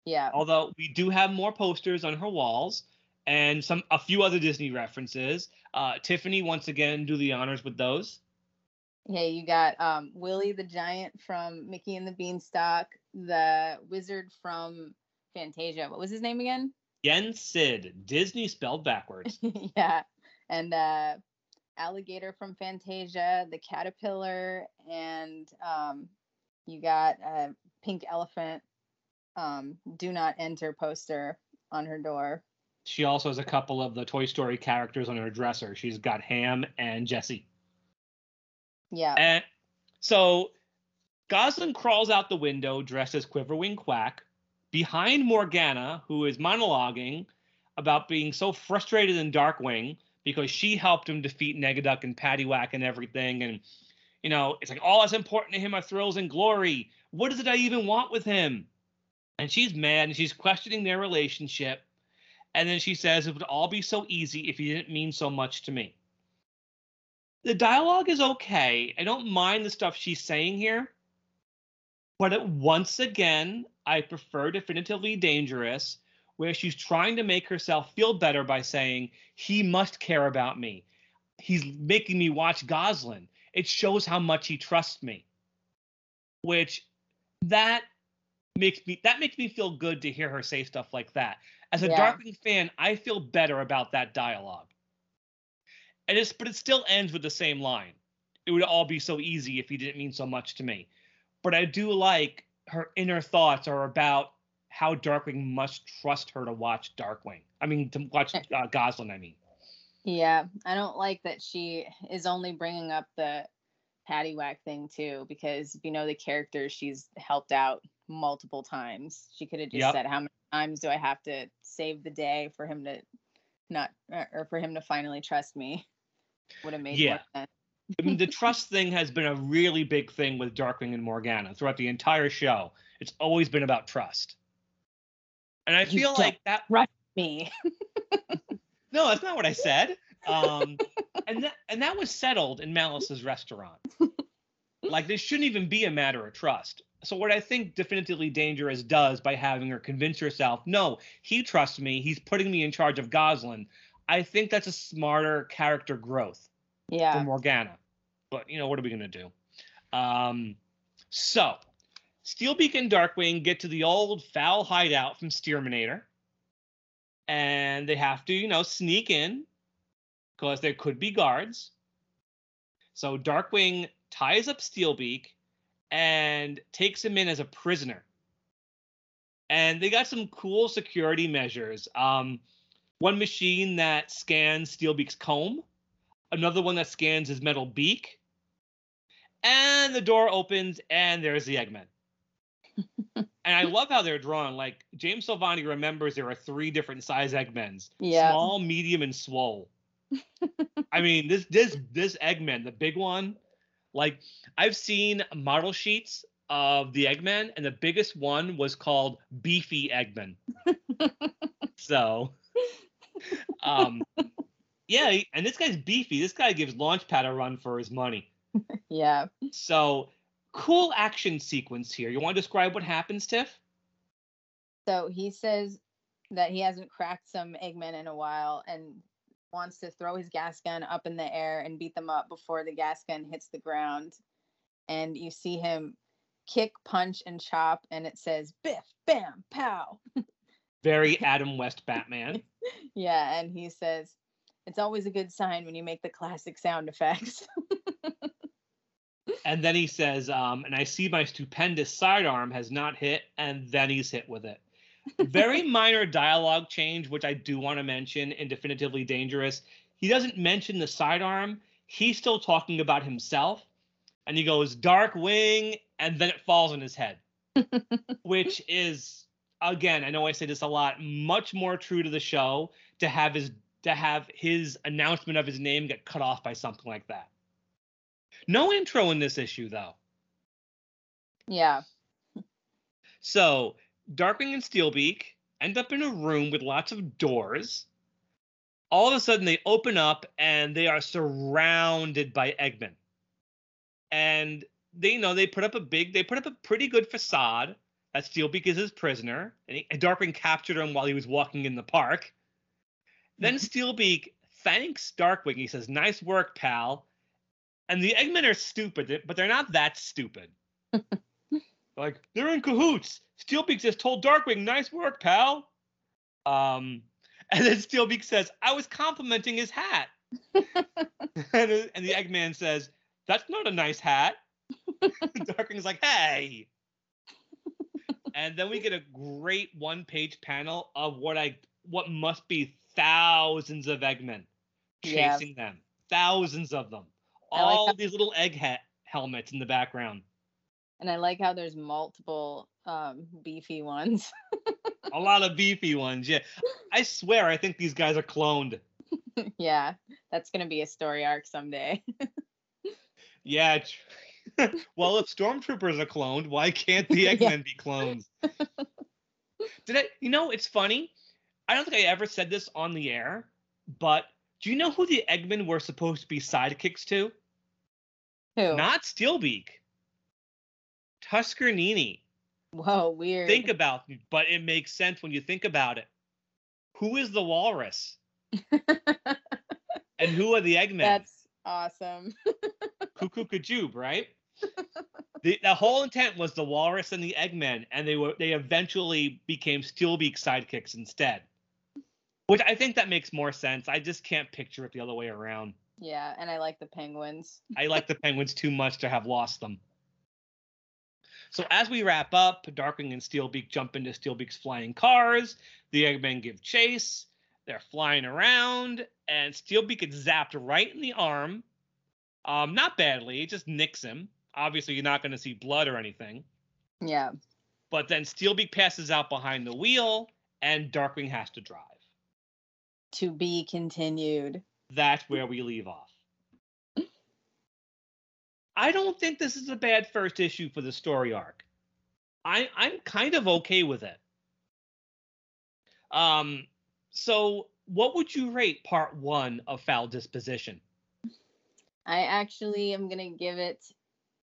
Yeah. 0.05 0.31
Although 0.35 0.73
we 0.77 0.89
do 0.89 1.11
have 1.11 1.31
more 1.31 1.53
posters 1.53 2.05
on 2.05 2.15
her 2.15 2.29
walls 2.29 2.83
and 3.27 3.65
some 3.65 3.83
a 3.91 3.99
few 3.99 4.23
other 4.23 4.39
Disney 4.39 4.71
references. 4.71 5.49
Uh, 5.75 5.95
Tiffany 6.03 6.43
once 6.43 6.69
again 6.69 7.07
do 7.07 7.17
the 7.17 7.33
honors 7.33 7.63
with 7.63 7.77
those. 7.77 8.19
Hey, 9.11 9.31
you 9.31 9.47
got 9.47 9.81
um, 9.81 10.11
Willie 10.13 10.53
the 10.53 10.65
Giant 10.65 11.19
from 11.23 11.71
Mickey 11.71 11.97
and 11.97 12.07
the 12.07 12.13
Beanstalk, 12.13 12.89
the 13.15 13.79
wizard 13.89 14.31
from 14.43 14.95
Fantasia. 15.35 15.89
What 15.89 15.99
was 15.99 16.11
his 16.11 16.21
name 16.21 16.41
again? 16.41 16.75
Yen 17.03 17.33
Sid, 17.33 18.03
Disney 18.05 18.49
spelled 18.49 18.85
backwards. 18.85 19.39
yeah. 19.77 20.03
And 20.51 20.75
uh, 20.75 21.15
Alligator 21.79 22.35
from 22.39 22.55
Fantasia, 22.57 23.47
the 23.51 23.59
caterpillar, 23.59 24.67
and 24.91 25.49
um, 25.67 26.09
you 26.67 26.83
got 26.83 27.17
a 27.25 27.55
pink 27.83 28.05
elephant 28.11 28.63
um, 29.37 29.79
do 29.97 30.13
not 30.13 30.35
enter 30.39 30.75
poster 30.79 31.39
on 31.73 31.87
her 31.87 31.99
door. 31.99 32.43
She 32.85 33.05
also 33.05 33.31
has 33.31 33.39
a 33.39 33.45
couple 33.45 33.81
of 33.81 33.95
the 33.95 34.05
Toy 34.05 34.27
Story 34.27 34.59
characters 34.59 35.09
on 35.09 35.17
her 35.17 35.31
dresser. 35.31 35.75
She's 35.75 35.97
got 35.97 36.21
Ham 36.21 36.67
and 36.77 37.07
Jesse. 37.07 37.48
Yeah. 38.91 39.15
And 39.17 39.45
so 40.01 40.51
Gosalyn 41.31 41.75
crawls 41.75 42.11
out 42.11 42.29
the 42.29 42.37
window 42.37 42.83
dressed 42.83 43.15
as 43.15 43.27
Quiverwing 43.27 43.77
Quack 43.77 44.23
behind 44.71 45.25
Morgana, 45.25 46.03
who 46.09 46.25
is 46.25 46.39
monologuing 46.39 47.27
about 47.77 48.09
being 48.09 48.33
so 48.33 48.53
frustrated 48.53 49.17
in 49.17 49.33
Darkwing 49.33 49.97
because 50.25 50.51
she 50.51 50.77
helped 50.77 51.09
him 51.09 51.23
defeat 51.23 51.57
Negaduck 51.57 52.05
and 52.05 52.17
Paddywhack 52.17 52.71
and 52.73 52.83
everything. 52.83 53.43
And, 53.43 53.61
you 54.23 54.31
know, 54.31 54.57
it's 54.61 54.71
like 54.71 54.81
all 54.83 55.01
that's 55.01 55.13
important 55.13 55.55
to 55.55 55.61
him 55.61 55.75
are 55.75 55.83
thrills 55.83 56.17
and 56.17 56.29
glory. 56.29 56.91
What 57.11 57.33
is 57.33 57.41
it 57.41 57.49
I 57.49 57.57
even 57.57 57.87
want 57.87 58.11
with 58.11 58.25
him? 58.25 58.67
And 59.39 59.51
she's 59.51 59.75
mad 59.75 60.09
and 60.09 60.17
she's 60.17 60.33
questioning 60.33 60.83
their 60.83 60.99
relationship. 60.99 61.83
And 62.55 62.69
then 62.69 62.81
she 62.81 62.95
says 62.95 63.27
it 63.27 63.35
would 63.35 63.43
all 63.45 63.69
be 63.69 63.83
so 63.83 64.05
easy 64.09 64.49
if 64.49 64.59
he 64.59 64.73
didn't 64.73 64.93
mean 64.93 65.13
so 65.13 65.31
much 65.31 65.63
to 65.63 65.73
me. 65.73 65.95
The 67.45 67.55
dialogue 67.55 68.09
is 68.09 68.21
okay. 68.21 68.95
I 68.99 69.05
don't 69.05 69.31
mind 69.31 69.65
the 69.65 69.71
stuff 69.71 69.97
she's 69.97 70.21
saying 70.21 70.59
here. 70.59 70.91
But 72.19 72.33
it, 72.33 72.45
once 72.45 72.99
again, 72.99 73.65
I 73.87 74.01
prefer 74.01 74.51
Definitively 74.51 75.17
Dangerous, 75.17 75.99
where 76.37 76.53
she's 76.53 76.75
trying 76.75 77.17
to 77.17 77.23
make 77.23 77.49
herself 77.49 77.95
feel 77.95 78.15
better 78.15 78.43
by 78.43 78.63
saying, 78.63 79.11
he 79.37 79.63
must 79.63 80.01
care 80.01 80.27
about 80.27 80.59
me. 80.59 80.85
He's 81.39 81.65
making 81.65 82.19
me 82.19 82.31
watch 82.31 82.67
Gosalyn. 82.67 83.29
It 83.53 83.67
shows 83.67 84.05
how 84.05 84.19
much 84.19 84.49
he 84.49 84.57
trusts 84.57 85.03
me. 85.03 85.25
Which 86.43 86.85
that 87.43 87.83
makes 88.57 88.81
me 88.87 89.01
that 89.05 89.21
makes 89.21 89.39
me 89.39 89.49
feel 89.49 89.77
good 89.77 90.03
to 90.03 90.11
hear 90.11 90.29
her 90.29 90.43
say 90.43 90.65
stuff 90.65 90.93
like 90.93 91.13
that. 91.13 91.39
As 91.73 91.83
a 91.83 91.89
Yeah. 91.89 92.15
Darkwing 92.15 92.37
fan, 92.39 92.71
I 92.79 92.97
feel 92.97 93.21
better 93.21 93.61
about 93.61 93.93
that 93.93 94.15
dialogue. 94.15 94.69
And 96.09 96.17
it's 96.17 96.33
but 96.33 96.49
it 96.49 96.57
still 96.57 96.85
ends 96.89 97.13
with 97.13 97.23
the 97.23 97.31
same 97.31 97.61
line. 97.61 97.93
It 98.47 98.51
would 98.53 98.63
all 98.63 98.87
be 98.87 98.99
so 98.99 99.21
easy 99.21 99.59
if 99.59 99.69
he 99.69 99.77
didn't 99.77 99.99
mean 99.99 100.13
so 100.13 100.27
much 100.27 100.55
to 100.57 100.63
me. 100.63 100.89
But 101.43 101.55
I 101.55 101.67
do 101.67 101.93
like 101.93 102.45
her 102.69 102.91
inner 102.97 103.21
thoughts 103.21 103.69
are 103.69 103.85
about 103.85 104.33
how 104.71 104.95
Darkwing 104.95 105.45
must 105.47 105.87
trust 106.01 106.31
her 106.31 106.45
to 106.45 106.53
watch 106.53 106.97
Darkwing. 106.97 107.41
I 107.61 107.67
mean, 107.67 107.91
to 107.91 108.09
watch 108.13 108.35
uh, 108.35 108.67
Gosalyn. 108.69 109.11
I 109.11 109.19
mean, 109.19 109.35
Yeah, 110.05 110.47
I 110.65 110.75
don't 110.75 110.97
like 110.97 111.23
that 111.25 111.43
she 111.43 111.87
is 112.11 112.27
only 112.27 112.53
bringing 112.53 112.91
up 112.91 113.07
the 113.17 113.47
paddywhack 114.09 114.57
thing 114.65 114.89
too, 114.89 115.27
because 115.29 115.75
if 115.75 115.85
you 115.85 115.91
know 115.91 116.07
the 116.07 116.15
character, 116.15 116.69
she's 116.71 117.11
helped 117.19 117.53
out 117.53 117.83
multiple 118.09 118.63
times. 118.63 119.29
She 119.37 119.47
could 119.47 119.61
have 119.61 119.71
just 119.71 119.81
Yep. 119.81 119.93
said, 119.93 120.07
"How 120.07 120.21
many 120.21 120.31
times 120.53 120.81
do 120.81 120.89
I 120.89 120.97
have 120.97 121.23
to 121.25 121.51
save 121.63 122.03
the 122.03 122.11
day 122.11 122.49
for 122.57 122.67
him 122.67 122.85
to 122.85 123.03
not, 123.69 123.91
or 124.11 124.29
or 124.33 124.45
for 124.47 124.59
him 124.59 124.75
to 124.75 124.81
finally 124.81 125.21
trust 125.21 125.57
me?" 125.57 125.87
Would 126.65 126.73
have 126.73 126.83
made 126.83 126.99
Yeah. 126.99 127.13
more 127.15 127.21
sense. 127.43 127.51
I 127.99 128.03
mean, 128.03 128.17
the 128.17 128.27
trust 128.39 128.69
thing 128.69 128.93
has 128.93 129.11
been 129.11 129.27
a 129.27 129.35
really 129.35 129.85
big 129.85 130.11
thing 130.11 130.39
with 130.39 130.55
Darkwing 130.55 130.95
and 130.95 131.03
Morgana 131.03 131.55
throughout 131.55 131.77
the 131.77 131.89
entire 131.89 132.29
show. 132.31 132.73
It's 133.01 133.13
always 133.19 133.49
been 133.49 133.63
about 133.63 133.87
trust. 133.87 134.37
And 135.67 135.77
I 135.77 135.83
You 135.83 136.01
feel 136.01 136.15
like 136.19 136.41
that 136.45 136.63
trust 136.69 136.91
Me. 137.17 137.51
No, 138.91 139.07
that's 139.09 139.23
not 139.23 139.37
what 139.37 139.45
I 139.45 139.53
said. 139.53 139.97
Um, 140.27 140.79
and 141.27 141.45
that 141.45 141.53
and 141.69 141.83
that 141.83 141.97
was 141.97 142.11
settled 142.11 142.61
in 142.61 142.73
Malice's 142.73 143.23
restaurant. 143.25 143.79
Like 144.85 145.07
this 145.09 145.21
shouldn't 145.21 145.45
even 145.45 145.69
be 145.69 145.85
a 145.85 145.91
matter 145.91 146.27
of 146.27 146.33
trust. 146.33 146.83
So 147.05 147.17
what 147.17 147.33
I 147.33 147.41
think 147.41 147.75
definitively 147.75 148.31
dangerous 148.31 148.83
does 148.83 149.21
by 149.21 149.35
having 149.35 149.69
her 149.69 149.79
convince 149.79 150.19
herself, 150.21 150.63
no, 150.67 150.99
he 151.23 151.43
trusts 151.43 151.79
me. 151.81 152.01
He's 152.01 152.19
putting 152.21 152.51
me 152.51 152.63
in 152.63 152.73
charge 152.73 152.99
of 152.99 153.11
Gosalyn. 153.11 153.67
I 154.09 154.23
think 154.23 154.51
that's 154.51 154.67
a 154.67 154.73
smarter 154.73 155.45
character 155.45 155.97
growth 155.97 156.49
for 156.89 156.97
Yeah. 156.97 157.23
Morgana. 157.23 157.79
But 158.31 158.49
you 158.49 158.59
know 158.59 158.67
what 158.69 158.79
are 158.79 158.83
we 158.83 158.91
gonna 158.91 159.09
do? 159.09 159.31
Um, 159.93 160.57
so 161.11 161.57
Steelbeak 162.25 162.75
and 162.75 162.91
Darkwing 162.91 163.43
get 163.43 163.61
to 163.61 163.69
the 163.69 163.85
old 163.85 164.23
FOWL 164.25 164.65
hideout 164.65 165.19
from 165.19 165.29
Steerminator 165.29 166.03
and 167.29 167.89
they 167.89 167.97
have 167.97 168.25
to, 168.25 168.33
you 168.33 168.49
know, 168.49 168.63
sneak 168.63 169.11
in 169.11 169.45
because 170.37 170.61
there 170.61 170.75
could 170.75 170.99
be 170.99 171.11
guards. 171.11 171.71
So 172.95 173.19
Darkwing 173.19 173.89
ties 174.11 174.49
up 174.49 174.59
Steelbeak 174.59 175.27
and 175.91 176.61
takes 176.73 177.05
him 177.05 177.19
in 177.19 177.29
as 177.29 177.41
a 177.41 177.45
prisoner. 177.45 178.03
And 179.51 179.81
they 179.81 179.89
got 179.91 180.07
some 180.07 180.27
cool 180.29 180.69
security 180.69 181.27
measures. 181.27 181.89
Um, 181.95 182.41
one 182.99 183.19
machine 183.19 183.77
that 183.77 184.11
scans 184.11 184.77
Steelbeak's 184.77 185.15
comb, 185.15 185.63
another 186.33 186.63
one 186.63 186.75
that 186.77 186.89
scans 186.89 187.29
his 187.29 187.41
metal 187.41 187.67
beak, 187.67 188.19
and 189.43 189.95
the 189.95 190.01
door 190.01 190.29
opens 190.31 190.81
and 190.91 191.23
there's 191.23 191.45
the 191.45 191.57
Eggman. 191.57 191.87
and 193.17 193.27
I 193.47 193.63
love 193.65 193.89
how 193.89 194.03
they're 194.03 194.19
drawn. 194.19 194.57
Like 194.57 194.85
James 194.97 195.27
Silvani 195.27 195.67
remembers 195.67 196.15
there 196.15 196.29
are 196.29 196.35
three 196.35 196.71
different 196.71 197.05
size 197.05 197.33
Eggmans: 197.33 197.91
Yeah. 198.01 198.31
small, 198.31 198.59
medium, 198.59 199.03
and 199.03 199.15
swole. 199.15 199.69
I 200.93 201.01
mean, 201.01 201.29
this 201.29 201.47
this 201.51 201.77
this 201.93 202.17
Eggman, 202.23 202.65
the 202.65 202.73
big 202.73 202.97
one, 202.97 203.37
like 203.95 204.21
I've 204.57 204.77
seen 204.77 205.23
model 205.35 205.73
sheets 205.73 206.25
of 206.51 206.93
the 206.93 207.05
Eggman, 207.07 207.51
and 207.57 207.65
the 207.65 207.71
biggest 207.71 208.17
one 208.17 208.57
was 208.57 208.75
called 208.75 209.19
Beefy 209.43 209.91
Eggman. 209.93 210.35
so, 211.77 212.33
um, 213.63 214.03
yeah, 214.89 215.19
and 215.35 215.45
this 215.45 215.57
guy's 215.57 215.77
beefy. 215.77 216.21
This 216.21 216.33
guy 216.33 216.53
gives 216.53 216.75
Launchpad 216.75 217.25
a 217.25 217.33
run 217.33 217.57
for 217.59 217.79
his 217.79 217.91
money. 217.91 218.31
Yeah. 218.91 219.27
So, 219.53 220.09
cool 220.55 220.95
action 220.97 221.39
sequence 221.39 221.93
here. 221.93 222.09
You 222.09 222.21
want 222.21 222.35
to 222.35 222.41
describe 222.41 222.73
what 222.73 222.83
happens, 222.83 223.27
Tiff? 223.27 223.61
So 224.89 225.11
he 225.13 225.31
says 225.31 225.79
that 226.31 226.51
he 226.51 226.61
hasn't 226.61 226.89
cracked 226.89 227.31
some 227.31 227.55
Eggman 227.63 227.93
in 227.93 228.07
a 228.07 228.15
while 228.15 228.63
and 228.67 228.95
wants 229.53 229.79
to 229.81 229.91
throw 229.91 230.17
his 230.17 230.31
gas 230.31 230.63
gun 230.63 230.83
up 230.83 231.07
in 231.07 231.17
the 231.17 231.35
air 231.35 231.61
and 231.61 231.79
beat 231.79 231.95
them 231.95 232.09
up 232.09 232.31
before 232.31 232.65
the 232.65 232.75
gas 232.75 233.05
gun 233.07 233.27
hits 233.31 233.49
the 233.53 233.59
ground. 233.59 234.15
And 234.89 235.17
you 235.17 235.31
see 235.31 235.59
him 235.59 235.95
kick, 236.47 236.73
punch, 236.85 237.23
and 237.27 237.41
chop, 237.41 237.85
and 237.91 238.07
it 238.07 238.19
says 238.19 238.55
biff, 238.65 238.85
bam, 239.07 239.45
pow. 239.51 239.99
Very 240.83 241.21
Adam 241.23 241.59
West 241.59 241.85
Batman. 241.87 242.43
Yeah, 242.95 243.41
and 243.41 243.51
he 243.51 243.71
says 243.71 244.13
it's 244.67 244.79
always 244.79 245.07
a 245.07 245.11
good 245.11 245.33
sign 245.33 245.65
when 245.65 245.75
you 245.75 245.83
make 245.83 246.03
the 246.03 246.09
classic 246.09 246.59
sound 246.59 246.89
effects. 246.89 247.47
And 249.45 249.63
then 249.65 249.75
he 249.75 249.87
says, 249.87 250.29
um, 250.29 250.65
and 250.65 250.75
I 250.75 250.85
see 250.85 251.09
my 251.09 251.25
stupendous 251.25 251.91
sidearm 251.91 252.51
has 252.51 252.71
not 252.71 252.97
hit, 252.97 253.23
and 253.39 253.67
then 253.69 253.89
he's 253.89 254.11
hit 254.11 254.29
with 254.29 254.45
it. 254.45 254.61
Very 255.19 255.63
minor 255.69 256.05
dialogue 256.05 256.69
change, 256.69 257.09
which 257.09 257.25
I 257.25 257.33
do 257.33 257.59
want 257.59 257.79
to 257.79 257.83
mention 257.83 258.33
in 258.33 258.49
Definitively 258.49 259.05
Dangerous. 259.05 259.63
He 259.97 260.09
doesn't 260.09 260.37
mention 260.37 260.79
the 260.79 260.87
sidearm. 260.87 261.61
He's 261.87 262.19
still 262.19 262.39
talking 262.39 262.81
about 262.81 263.03
himself. 263.03 263.65
And 264.27 264.37
he 264.37 264.45
goes, 264.45 264.77
Darkwing, 264.77 265.81
and 265.99 266.19
then 266.19 266.29
it 266.29 266.41
falls 266.43 266.73
on 266.73 266.81
his 266.83 266.95
head. 266.95 267.19
which 268.23 268.63
is 268.69 269.25
again, 269.61 270.05
I 270.05 270.11
know 270.11 270.27
I 270.27 270.33
say 270.33 270.47
this 270.47 270.63
a 270.63 270.67
lot, 270.67 271.01
much 271.01 271.55
more 271.55 271.77
true 271.77 272.03
to 272.03 272.11
the 272.11 272.21
show 272.21 272.71
to 273.01 273.09
have 273.09 273.35
his 273.35 273.51
to 273.83 273.95
have 273.95 274.29
his 274.35 274.77
announcement 274.85 275.39
of 275.39 275.47
his 275.47 275.61
name 275.61 275.87
get 275.87 276.05
cut 276.05 276.21
off 276.21 276.43
by 276.43 276.53
something 276.53 276.91
like 276.91 277.07
that. 277.07 277.29
No 278.47 278.73
intro 278.73 279.11
in 279.11 279.19
this 279.19 279.39
issue 279.39 279.69
though. 279.69 279.95
yeah. 281.47 281.83
So 283.21 283.77
Darkwing 284.15 284.55
and 284.55 284.63
Steelbeak 284.63 285.23
end 285.61 285.77
up 285.79 285.93
in 285.93 286.03
a 286.03 286.09
room 286.11 286.51
with 286.51 286.63
lots 286.63 286.93
of 286.93 287.19
doors. 287.19 287.87
All 288.91 289.09
of 289.09 289.15
a 289.15 289.21
sudden, 289.21 289.45
they 289.45 289.59
open 289.67 289.99
up 289.99 290.25
and 290.39 290.75
they 290.75 290.87
are 290.87 291.01
surrounded 291.01 292.33
by 292.33 292.55
Eggman. 292.59 292.93
And 294.11 294.65
they 294.95 295.13
you 295.13 295.19
know 295.19 295.35
they 295.35 295.47
put 295.47 295.65
up 295.65 295.75
a 295.75 295.81
big, 295.81 296.15
they 296.15 296.23
put 296.23 296.39
up 296.39 296.47
a 296.47 296.57
pretty 296.63 296.89
good 296.89 297.11
facade 297.11 297.77
Steelbeak 298.21 298.67
is 298.67 298.77
his 298.77 298.91
prisoner, 298.91 299.55
and, 299.69 299.79
he, 299.79 299.87
and 299.91 300.01
Darkwing 300.01 300.35
captured 300.35 300.77
him 300.77 300.95
while 300.95 301.07
he 301.07 301.15
was 301.15 301.27
walking 301.27 301.65
in 301.65 301.75
the 301.75 301.83
park. 301.83 302.33
Then 303.39 303.55
Steelbeak 303.59 304.33
thanks 304.65 305.13
Darkwing. 305.17 305.57
He 305.57 305.67
says, 305.67 305.89
"Nice 305.89 306.23
work, 306.23 306.55
pal." 306.55 307.07
And 307.89 308.03
the 308.03 308.15
Eggmen 308.15 308.49
are 308.49 308.55
stupid, 308.55 309.23
but 309.27 309.37
they're 309.37 309.49
not 309.49 309.73
that 309.73 309.97
stupid. 309.97 310.51
like 311.97 312.21
they're 312.35 312.53
in 312.53 312.61
cahoots. 312.61 313.21
Steelbeak 313.43 313.81
just 313.81 313.99
told 313.99 314.25
Darkwing, 314.25 314.59
"Nice 314.59 314.93
work, 314.93 315.21
pal." 315.21 315.71
Um, 316.47 317.03
and 317.53 317.65
then 317.65 317.77
Steelbeak 317.77 318.25
says, 318.25 318.51
"I 318.63 318.73
was 318.73 318.87
complimenting 318.87 319.57
his 319.57 319.71
hat." 319.71 320.09
and, 320.55 321.91
and 321.95 322.05
the 322.05 322.13
Eggman 322.13 322.55
says, 322.55 322.91
"That's 323.27 323.49
not 323.49 323.67
a 323.67 323.71
nice 323.71 324.01
hat." 324.01 324.35
Darkwing's 325.03 325.85
like, 325.85 326.05
"Hey." 326.05 326.69
And 328.39 328.57
then 328.57 328.71
we 328.71 328.79
get 328.79 328.93
a 328.93 329.03
great 329.13 329.71
one-page 329.77 330.41
panel 330.41 330.91
of 330.95 331.19
what 331.19 331.37
I 331.37 331.57
what 331.91 332.09
must 332.09 332.47
be 332.47 332.77
thousands 332.95 333.89
of 333.89 334.01
Eggmen 334.01 334.45
Yeah. 335.03 335.37
chasing 335.37 335.55
them, 335.57 335.81
thousands 336.09 336.73
of 336.73 336.91
them, 336.91 337.07
I 337.53 337.63
like 337.63 337.77
all 337.77 337.87
how- 337.89 337.93
these 337.95 338.13
little 338.13 338.33
egg 338.37 338.53
he- 338.53 338.77
helmets 339.03 339.51
in 339.53 339.59
the 339.59 339.67
background. 339.67 340.23
And 341.01 341.11
I 341.11 341.17
like 341.17 341.41
how 341.41 341.53
there's 341.53 341.77
multiple 341.77 342.69
um, 342.87 343.27
beefy 343.45 343.83
ones. 343.83 344.31
a 345.13 345.19
lot 345.21 345.43
of 345.43 345.57
beefy 345.57 345.95
ones. 345.95 346.29
Yeah, 346.29 346.41
I 346.93 347.03
swear, 347.03 347.47
I 347.47 347.57
think 347.57 347.77
these 347.77 347.95
guys 347.95 348.17
are 348.17 348.23
cloned. 348.23 348.79
yeah, 349.59 349.95
that's 350.31 350.51
gonna 350.51 350.67
be 350.67 350.83
a 350.83 350.87
story 350.87 351.25
arc 351.25 351.45
someday. 351.47 352.03
Yeah. 353.45 353.79
tr- 353.79 353.87
well, 354.97 355.19
if 355.19 355.27
stormtroopers 355.27 356.01
are 356.01 356.07
cloned, 356.07 356.49
why 356.49 356.71
can't 356.71 357.09
the 357.09 357.23
Yeah. 357.23 357.35
Eggmen 357.35 357.65
be 357.65 357.75
clones? 357.75 358.29
Did 359.87 359.97
I? 359.97 360.05
You 360.21 360.31
know, 360.31 360.51
it's 360.51 360.67
funny. 360.67 361.11
I 361.69 361.75
don't 361.75 361.85
think 361.89 362.05
I 362.05 362.07
ever 362.09 362.27
said 362.27 362.51
this 362.51 362.69
on 362.75 362.93
the 362.93 363.11
air, 363.11 363.49
but 363.99 364.25
do 364.63 364.71
you 364.71 364.77
know 364.77 364.91
who 364.91 365.07
the 365.07 365.25
Eggmen 365.29 365.67
were 365.67 365.81
supposed 365.81 366.23
to 366.23 366.29
be 366.29 366.41
sidekicks 366.41 367.05
to? 367.07 367.31
Who? 368.57 368.77
Not 368.77 369.03
Steelbeak. 369.03 369.67
Tuskernini. 371.25 372.23
Whoa, 372.71 373.11
weird. 373.11 373.49
Think 373.49 373.69
about, 373.69 374.03
but 374.31 374.47
it 374.49 374.63
makes 374.63 374.93
sense 374.93 375.23
when 375.23 375.33
you 375.33 375.41
think 375.41 375.65
about 375.65 375.99
it. 375.99 376.07
Who 376.97 377.17
is 377.17 377.31
the 377.31 377.43
walrus? 377.43 378.17
And 380.19 380.31
who 380.31 380.55
are 380.55 380.61
the 380.61 380.77
Eggmen? 380.77 380.99
That's 380.99 381.47
awesome. 381.65 382.35
Cuckoo 383.15 383.45
Kajube, 383.45 383.95
right? 383.95 384.27
The 385.43 385.59
the 385.63 385.75
whole 385.75 386.03
intent 386.03 386.37
was 386.37 386.55
the 386.55 386.65
walrus 386.65 387.13
and 387.13 387.23
the 387.23 387.35
Eggmen, 387.39 387.87
and 387.93 388.07
they 388.07 388.17
were 388.17 388.35
they 388.39 388.53
eventually 388.53 389.41
became 389.47 389.83
Steelbeak 389.83 390.37
sidekicks 390.37 390.95
instead. 390.95 391.43
Which 392.47 392.63
I 392.67 392.75
think 392.75 392.97
that 392.97 393.09
makes 393.09 393.33
more 393.33 393.53
sense. 393.53 393.89
I 393.89 393.99
just 393.99 394.25
can't 394.25 394.51
picture 394.51 394.85
it 394.85 394.93
the 394.93 395.01
other 395.01 395.13
way 395.13 395.29
around. 395.29 395.75
Yeah, 395.99 396.35
and 396.39 396.51
I 396.51 396.59
like 396.59 396.79
the 396.79 396.87
penguins. 396.87 397.61
I 397.77 397.87
like 397.87 398.07
the 398.07 398.15
penguins 398.15 398.55
too 398.55 398.71
much 398.71 398.99
to 398.99 399.09
have 399.09 399.27
lost 399.27 399.61
them. 399.61 399.79
So 401.51 401.65
as 401.71 401.91
we 401.91 402.03
wrap 402.03 402.35
up, 402.35 402.67
Darkwing 402.67 403.13
and 403.13 403.23
Steelbeak 403.23 403.69
jump 403.69 403.97
into 403.97 404.11
Steelbeak's 404.11 404.57
flying 404.57 404.95
cars. 404.95 405.57
The 405.93 406.05
Eggmen 406.05 406.43
give 406.43 406.63
chase. 406.63 407.27
They're 407.67 407.81
flying 407.91 408.25
around, 408.25 409.07
and 409.29 409.53
Steelbeak 409.53 409.99
gets 409.99 410.17
zapped 410.17 410.55
right 410.55 410.93
in 410.95 411.03
the 411.03 411.13
arm. 411.13 411.63
Um, 412.45 412.75
not 412.75 412.97
badly, 412.97 413.43
it 413.43 413.51
just 413.51 413.69
nicks 413.69 414.03
him. 414.03 414.29
Obviously, 414.59 414.95
you're 414.95 415.05
not 415.05 415.23
going 415.23 415.33
to 415.33 415.39
see 415.39 415.55
blood 415.55 415.89
or 415.89 415.97
anything. 415.97 416.45
Yeah. 417.01 417.31
But 417.91 418.09
then 418.09 418.23
Steelbeak 418.23 418.73
passes 418.73 419.11
out 419.11 419.31
behind 419.31 419.67
the 419.67 419.75
wheel, 419.75 420.29
and 420.61 420.93
Darkwing 420.93 421.31
has 421.31 421.49
to 421.51 421.61
drive. 421.61 421.83
To 423.13 423.31
be 423.31 423.67
continued. 423.71 424.63
That's 424.91 425.25
where 425.29 425.47
we 425.47 425.63
leave 425.63 425.87
off. 425.87 426.11
I 428.79 428.93
don't 428.93 429.19
think 429.19 429.39
this 429.39 429.57
is 429.57 429.69
a 429.69 429.77
bad 429.77 430.07
first 430.07 430.39
issue 430.39 430.71
for 430.71 430.81
the 430.83 430.93
story 430.93 431.33
arc. 431.33 431.65
I 432.45 432.69
I'm 432.77 433.01
kind 433.05 433.35
of 433.35 433.49
okay 433.49 433.83
with 433.83 434.05
it. 434.05 434.19
Um 436.13 436.67
so 437.11 437.67
what 437.87 438.15
would 438.15 438.33
you 438.33 438.53
rate 438.53 438.85
part 438.85 439.17
1 439.17 439.63
of 439.67 439.81
FOWL 439.81 440.07
Disposition? 440.07 440.81
I 442.07 442.21
actually 442.21 442.95
am 442.95 443.09
gonna 443.09 443.31
give 443.31 443.59
it 443.59 443.85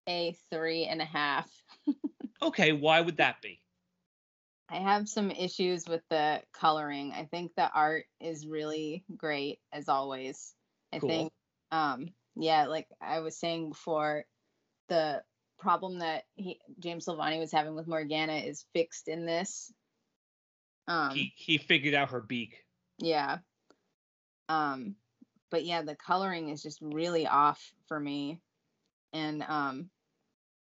a 0.08 0.36
three 0.52 0.86
and 0.86 1.02
a 1.02 1.06
half. 1.06 1.50
Okay, 2.42 2.74
why 2.74 3.02
would 3.02 3.18
that 3.18 3.42
be? 3.42 3.62
I 4.70 4.78
have 4.78 5.08
some 5.08 5.32
issues 5.32 5.88
with 5.88 6.02
the 6.10 6.42
coloring. 6.54 7.12
I 7.14 7.26
think 7.26 7.54
the 7.56 7.70
art 7.72 8.06
is 8.20 8.48
really 8.48 9.04
great 9.16 9.60
as 9.72 9.90
always. 9.90 10.54
I 10.92 11.00
Cool. 11.00 11.10
think 11.10 11.34
um 11.72 12.10
yeah, 12.36 12.66
like 12.66 12.88
I 13.02 13.20
was 13.20 13.38
saying 13.38 13.70
before, 13.70 14.26
the 14.90 15.24
problem 15.60 16.00
that 16.00 16.24
he 16.36 16.60
James 16.80 17.06
Silvani 17.06 17.40
was 17.40 17.52
having 17.52 17.76
with 17.76 17.88
Morgana 17.88 18.34
is 18.38 18.66
fixed 18.74 19.08
in 19.08 19.26
this. 19.26 19.72
Um 20.88 21.12
he 21.12 21.34
he 21.36 21.58
figured 21.58 21.94
out 21.94 22.10
her 22.10 22.22
beak. 22.22 22.66
yeah. 23.00 23.40
Um 24.50 24.96
but 25.52 25.64
yeah, 25.66 25.84
the 25.84 25.96
coloring 25.96 26.50
is 26.50 26.62
just 26.62 26.80
really 26.82 27.28
off 27.28 27.74
for 27.88 28.00
me. 28.00 28.40
And 29.14 29.44
um 29.44 29.90